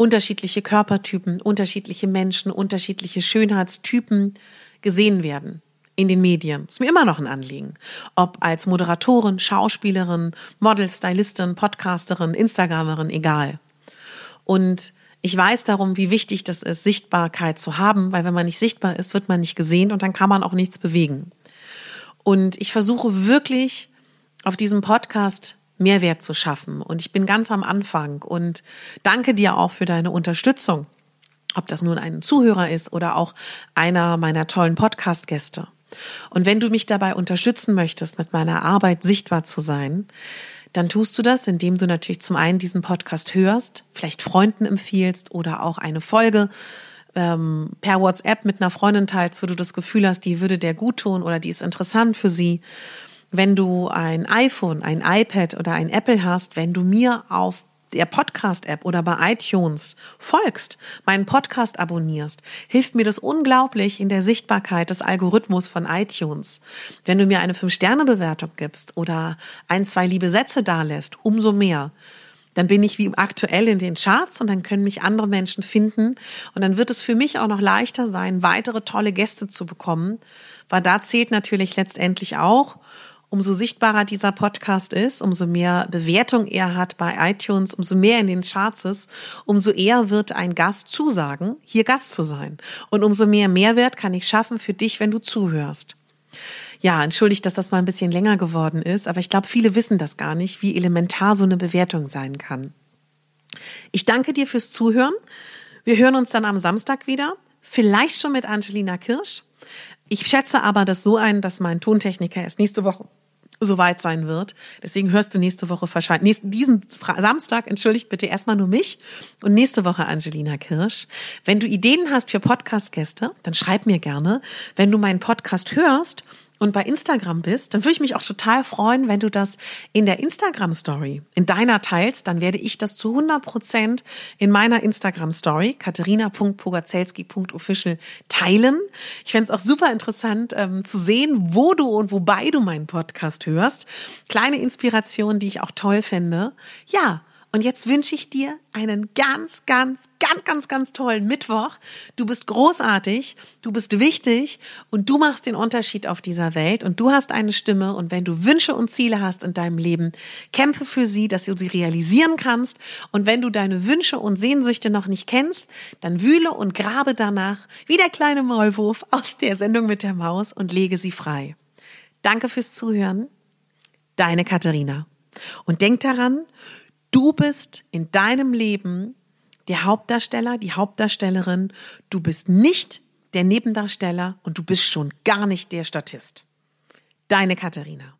unterschiedliche 0.00 0.62
Körpertypen, 0.62 1.42
unterschiedliche 1.42 2.06
Menschen, 2.06 2.50
unterschiedliche 2.50 3.20
Schönheitstypen 3.20 4.32
gesehen 4.80 5.22
werden 5.22 5.60
in 5.94 6.08
den 6.08 6.22
Medien. 6.22 6.64
Ist 6.66 6.80
mir 6.80 6.88
immer 6.88 7.04
noch 7.04 7.18
ein 7.18 7.26
Anliegen. 7.26 7.74
Ob 8.16 8.38
als 8.40 8.66
Moderatorin, 8.66 9.38
Schauspielerin, 9.38 10.32
Model, 10.58 10.88
Stylistin, 10.88 11.54
Podcasterin, 11.54 12.32
Instagramerin, 12.32 13.10
egal. 13.10 13.60
Und 14.44 14.94
ich 15.20 15.36
weiß 15.36 15.64
darum, 15.64 15.98
wie 15.98 16.08
wichtig 16.08 16.44
das 16.44 16.62
ist, 16.62 16.82
Sichtbarkeit 16.82 17.58
zu 17.58 17.76
haben, 17.76 18.10
weil 18.10 18.24
wenn 18.24 18.32
man 18.32 18.46
nicht 18.46 18.58
sichtbar 18.58 18.98
ist, 18.98 19.12
wird 19.12 19.28
man 19.28 19.40
nicht 19.40 19.54
gesehen 19.54 19.92
und 19.92 20.00
dann 20.00 20.14
kann 20.14 20.30
man 20.30 20.42
auch 20.42 20.54
nichts 20.54 20.78
bewegen. 20.78 21.30
Und 22.24 22.58
ich 22.58 22.72
versuche 22.72 23.26
wirklich 23.26 23.90
auf 24.44 24.56
diesem 24.56 24.80
Podcast 24.80 25.56
Mehrwert 25.80 26.22
zu 26.22 26.34
schaffen. 26.34 26.82
Und 26.82 27.00
ich 27.00 27.12
bin 27.12 27.26
ganz 27.26 27.50
am 27.50 27.62
Anfang 27.62 28.22
und 28.22 28.62
danke 29.02 29.34
dir 29.34 29.56
auch 29.56 29.70
für 29.70 29.84
deine 29.86 30.10
Unterstützung. 30.10 30.86
Ob 31.56 31.66
das 31.66 31.82
nun 31.82 31.98
ein 31.98 32.22
Zuhörer 32.22 32.70
ist 32.70 32.92
oder 32.92 33.16
auch 33.16 33.34
einer 33.74 34.16
meiner 34.16 34.46
tollen 34.46 34.76
Podcast-Gäste. 34.76 35.66
Und 36.30 36.46
wenn 36.46 36.60
du 36.60 36.68
mich 36.70 36.86
dabei 36.86 37.14
unterstützen 37.16 37.74
möchtest, 37.74 38.18
mit 38.18 38.32
meiner 38.32 38.62
Arbeit 38.62 39.02
sichtbar 39.02 39.42
zu 39.42 39.60
sein, 39.60 40.06
dann 40.72 40.88
tust 40.88 41.18
du 41.18 41.22
das, 41.22 41.48
indem 41.48 41.78
du 41.78 41.86
natürlich 41.86 42.20
zum 42.22 42.36
einen 42.36 42.60
diesen 42.60 42.82
Podcast 42.82 43.34
hörst, 43.34 43.84
vielleicht 43.92 44.22
Freunden 44.22 44.66
empfiehlst 44.66 45.34
oder 45.34 45.64
auch 45.64 45.78
eine 45.78 46.00
Folge 46.00 46.48
ähm, 47.16 47.70
per 47.80 48.00
WhatsApp 48.00 48.44
mit 48.44 48.60
einer 48.60 48.70
Freundin 48.70 49.08
teilst, 49.08 49.42
wo 49.42 49.46
du 49.46 49.56
das 49.56 49.74
Gefühl 49.74 50.06
hast, 50.06 50.20
die 50.20 50.40
würde 50.40 50.58
der 50.58 50.74
gut 50.74 50.98
tun 50.98 51.22
oder 51.22 51.40
die 51.40 51.48
ist 51.48 51.62
interessant 51.62 52.16
für 52.16 52.30
sie 52.30 52.60
wenn 53.30 53.54
du 53.54 53.88
ein 53.88 54.26
iPhone, 54.26 54.82
ein 54.82 55.02
iPad 55.04 55.56
oder 55.56 55.72
ein 55.72 55.88
Apple 55.88 56.24
hast, 56.24 56.56
wenn 56.56 56.72
du 56.72 56.82
mir 56.82 57.24
auf 57.28 57.64
der 57.92 58.04
Podcast-App 58.04 58.84
oder 58.84 59.02
bei 59.02 59.32
iTunes 59.32 59.96
folgst, 60.18 60.78
meinen 61.06 61.26
Podcast 61.26 61.78
abonnierst, 61.78 62.40
hilft 62.68 62.94
mir 62.94 63.04
das 63.04 63.18
unglaublich 63.18 64.00
in 64.00 64.08
der 64.08 64.22
Sichtbarkeit 64.22 64.90
des 64.90 65.02
Algorithmus 65.02 65.66
von 65.68 65.86
iTunes. 65.86 66.60
Wenn 67.04 67.18
du 67.18 67.26
mir 67.26 67.40
eine 67.40 67.54
Fünf-Sterne-Bewertung 67.54 68.50
gibst 68.56 68.96
oder 68.96 69.36
ein, 69.68 69.84
zwei 69.84 70.06
liebe 70.06 70.30
Sätze 70.30 70.62
dalässt, 70.62 71.16
umso 71.24 71.52
mehr. 71.52 71.90
Dann 72.54 72.66
bin 72.66 72.82
ich 72.82 72.98
wie 72.98 73.12
aktuell 73.14 73.68
in 73.68 73.78
den 73.78 73.94
Charts 73.94 74.40
und 74.40 74.48
dann 74.48 74.64
können 74.64 74.82
mich 74.82 75.02
andere 75.02 75.28
Menschen 75.28 75.62
finden 75.62 76.16
und 76.54 76.62
dann 76.62 76.76
wird 76.76 76.90
es 76.90 77.00
für 77.00 77.14
mich 77.14 77.38
auch 77.38 77.46
noch 77.46 77.60
leichter 77.60 78.08
sein, 78.08 78.42
weitere 78.42 78.80
tolle 78.80 79.12
Gäste 79.12 79.46
zu 79.46 79.66
bekommen, 79.66 80.18
weil 80.68 80.82
da 80.82 81.00
zählt 81.00 81.30
natürlich 81.30 81.76
letztendlich 81.76 82.36
auch, 82.38 82.76
umso 83.30 83.54
sichtbarer 83.54 84.04
dieser 84.04 84.32
Podcast 84.32 84.92
ist, 84.92 85.22
umso 85.22 85.46
mehr 85.46 85.86
Bewertung 85.90 86.46
er 86.46 86.74
hat 86.74 86.96
bei 86.98 87.30
iTunes, 87.30 87.74
umso 87.74 87.94
mehr 87.94 88.18
in 88.18 88.26
den 88.26 88.42
Charts 88.42 88.84
ist, 88.84 89.08
umso 89.46 89.70
eher 89.70 90.10
wird 90.10 90.32
ein 90.32 90.56
Gast 90.56 90.88
zusagen, 90.88 91.56
hier 91.64 91.84
Gast 91.84 92.12
zu 92.12 92.24
sein. 92.24 92.58
Und 92.90 93.04
umso 93.04 93.26
mehr 93.26 93.48
Mehrwert 93.48 93.96
kann 93.96 94.14
ich 94.14 94.26
schaffen 94.26 94.58
für 94.58 94.74
dich, 94.74 94.98
wenn 94.98 95.12
du 95.12 95.20
zuhörst. 95.20 95.96
Ja, 96.80 97.02
entschuldigt, 97.04 97.46
dass 97.46 97.54
das 97.54 97.70
mal 97.70 97.78
ein 97.78 97.84
bisschen 97.84 98.10
länger 98.10 98.36
geworden 98.36 98.82
ist, 98.82 99.06
aber 99.06 99.20
ich 99.20 99.30
glaube, 99.30 99.46
viele 99.46 99.74
wissen 99.74 99.98
das 99.98 100.16
gar 100.16 100.34
nicht, 100.34 100.60
wie 100.62 100.76
elementar 100.76 101.36
so 101.36 101.44
eine 101.44 101.56
Bewertung 101.56 102.08
sein 102.08 102.36
kann. 102.36 102.74
Ich 103.92 104.04
danke 104.06 104.32
dir 104.32 104.46
fürs 104.46 104.72
Zuhören. 104.72 105.14
Wir 105.84 105.96
hören 105.96 106.16
uns 106.16 106.30
dann 106.30 106.44
am 106.44 106.56
Samstag 106.56 107.06
wieder, 107.06 107.34
vielleicht 107.60 108.20
schon 108.20 108.32
mit 108.32 108.44
Angelina 108.44 108.96
Kirsch. 108.98 109.44
Ich 110.08 110.26
schätze 110.26 110.62
aber 110.62 110.84
das 110.84 111.04
so 111.04 111.16
ein, 111.16 111.40
dass 111.40 111.60
mein 111.60 111.80
Tontechniker 111.80 112.42
erst 112.42 112.58
nächste 112.58 112.82
Woche 112.82 113.06
soweit 113.60 114.00
sein 114.00 114.26
wird. 114.26 114.54
Deswegen 114.82 115.12
hörst 115.12 115.34
du 115.34 115.38
nächste 115.38 115.68
Woche 115.68 115.86
wahrscheinlich, 115.92 116.22
nächsten, 116.22 116.50
diesen 116.50 116.80
Samstag, 117.18 117.68
entschuldigt 117.68 118.08
bitte 118.08 118.26
erstmal 118.26 118.56
nur 118.56 118.66
mich 118.66 118.98
und 119.42 119.54
nächste 119.54 119.84
Woche 119.84 120.06
Angelina 120.06 120.56
Kirsch. 120.56 121.06
Wenn 121.44 121.60
du 121.60 121.66
Ideen 121.66 122.10
hast 122.10 122.30
für 122.30 122.40
Podcast-Gäste, 122.40 123.32
dann 123.42 123.54
schreib 123.54 123.86
mir 123.86 123.98
gerne. 123.98 124.40
Wenn 124.76 124.90
du 124.90 124.98
meinen 124.98 125.20
Podcast 125.20 125.76
hörst 125.76 126.24
und 126.60 126.70
bei 126.72 126.82
Instagram 126.82 127.42
bist, 127.42 127.74
dann 127.74 127.82
würde 127.82 127.92
ich 127.92 128.00
mich 128.00 128.14
auch 128.14 128.22
total 128.22 128.62
freuen, 128.64 129.08
wenn 129.08 129.18
du 129.18 129.30
das 129.30 129.56
in 129.92 130.06
der 130.06 130.20
Instagram 130.20 130.74
Story, 130.74 131.22
in 131.34 131.46
deiner 131.46 131.80
teilst, 131.80 132.28
dann 132.28 132.42
werde 132.42 132.58
ich 132.58 132.78
das 132.78 132.96
zu 132.96 133.10
100 133.10 133.42
Prozent 133.42 134.04
in 134.38 134.50
meiner 134.50 134.82
Instagram 134.82 135.32
Story, 135.32 135.74
katharina.pogazelski.official 135.74 137.98
teilen. 138.28 138.78
Ich 139.24 139.32
fände 139.32 139.44
es 139.44 139.50
auch 139.50 139.58
super 139.58 139.90
interessant 139.90 140.52
ähm, 140.54 140.84
zu 140.84 140.98
sehen, 140.98 141.54
wo 141.54 141.72
du 141.74 141.88
und 141.88 142.12
wobei 142.12 142.50
du 142.50 142.60
meinen 142.60 142.86
Podcast 142.86 143.46
hörst. 143.46 143.86
Kleine 144.28 144.58
Inspiration, 144.58 145.38
die 145.38 145.48
ich 145.48 145.62
auch 145.62 145.70
toll 145.70 146.02
finde. 146.02 146.52
Ja, 146.86 147.22
und 147.52 147.62
jetzt 147.62 147.88
wünsche 147.88 148.14
ich 148.14 148.30
dir 148.30 148.56
einen 148.74 149.08
ganz, 149.14 149.66
ganz, 149.66 150.08
ganz, 150.20 150.44
ganz, 150.44 150.68
ganz 150.68 150.92
tollen 150.92 151.26
Mittwoch. 151.26 151.70
Du 152.14 152.24
bist 152.24 152.46
großartig, 152.46 153.34
du 153.62 153.72
bist 153.72 153.98
wichtig 153.98 154.60
und 154.90 155.10
du 155.10 155.18
machst 155.18 155.46
den 155.46 155.56
Unterschied 155.56 156.06
auf 156.06 156.20
dieser 156.20 156.54
Welt 156.54 156.84
und 156.84 157.00
du 157.00 157.10
hast 157.10 157.32
eine 157.32 157.52
Stimme 157.52 157.94
und 157.94 158.12
wenn 158.12 158.24
du 158.24 158.44
Wünsche 158.44 158.76
und 158.76 158.88
Ziele 158.88 159.20
hast 159.20 159.42
in 159.42 159.52
deinem 159.52 159.78
Leben, 159.78 160.12
kämpfe 160.52 160.84
für 160.84 161.06
sie, 161.06 161.26
dass 161.26 161.46
du 161.46 161.56
sie 161.56 161.66
realisieren 161.66 162.36
kannst 162.36 162.78
und 163.10 163.26
wenn 163.26 163.42
du 163.42 163.50
deine 163.50 163.84
Wünsche 163.84 164.20
und 164.20 164.36
Sehnsüchte 164.36 164.88
noch 164.88 165.08
nicht 165.08 165.26
kennst, 165.26 165.68
dann 166.00 166.22
wühle 166.22 166.52
und 166.52 166.72
grabe 166.72 167.14
danach 167.14 167.58
wie 167.86 167.96
der 167.96 168.10
kleine 168.10 168.44
Maulwurf 168.44 169.04
aus 169.10 169.38
der 169.38 169.56
Sendung 169.56 169.86
mit 169.86 170.04
der 170.04 170.14
Maus 170.14 170.52
und 170.52 170.72
lege 170.72 170.98
sie 170.98 171.10
frei. 171.10 171.56
Danke 172.22 172.48
fürs 172.48 172.74
Zuhören. 172.74 173.26
Deine 174.14 174.44
Katharina. 174.44 175.06
Und 175.64 175.80
denk 175.80 176.00
daran, 176.00 176.44
du 177.10 177.32
bist 177.32 177.84
in 177.90 178.10
deinem 178.10 178.52
Leben 178.52 179.14
der 179.68 179.84
Hauptdarsteller, 179.84 180.58
die 180.58 180.72
Hauptdarstellerin. 180.72 181.72
Du 182.10 182.20
bist 182.20 182.48
nicht 182.48 183.00
der 183.34 183.44
Nebendarsteller 183.44 184.38
und 184.42 184.58
du 184.58 184.64
bist 184.64 184.84
schon 184.84 185.12
gar 185.24 185.46
nicht 185.46 185.72
der 185.72 185.84
Statist. 185.84 186.44
Deine 187.28 187.54
Katharina. 187.54 188.19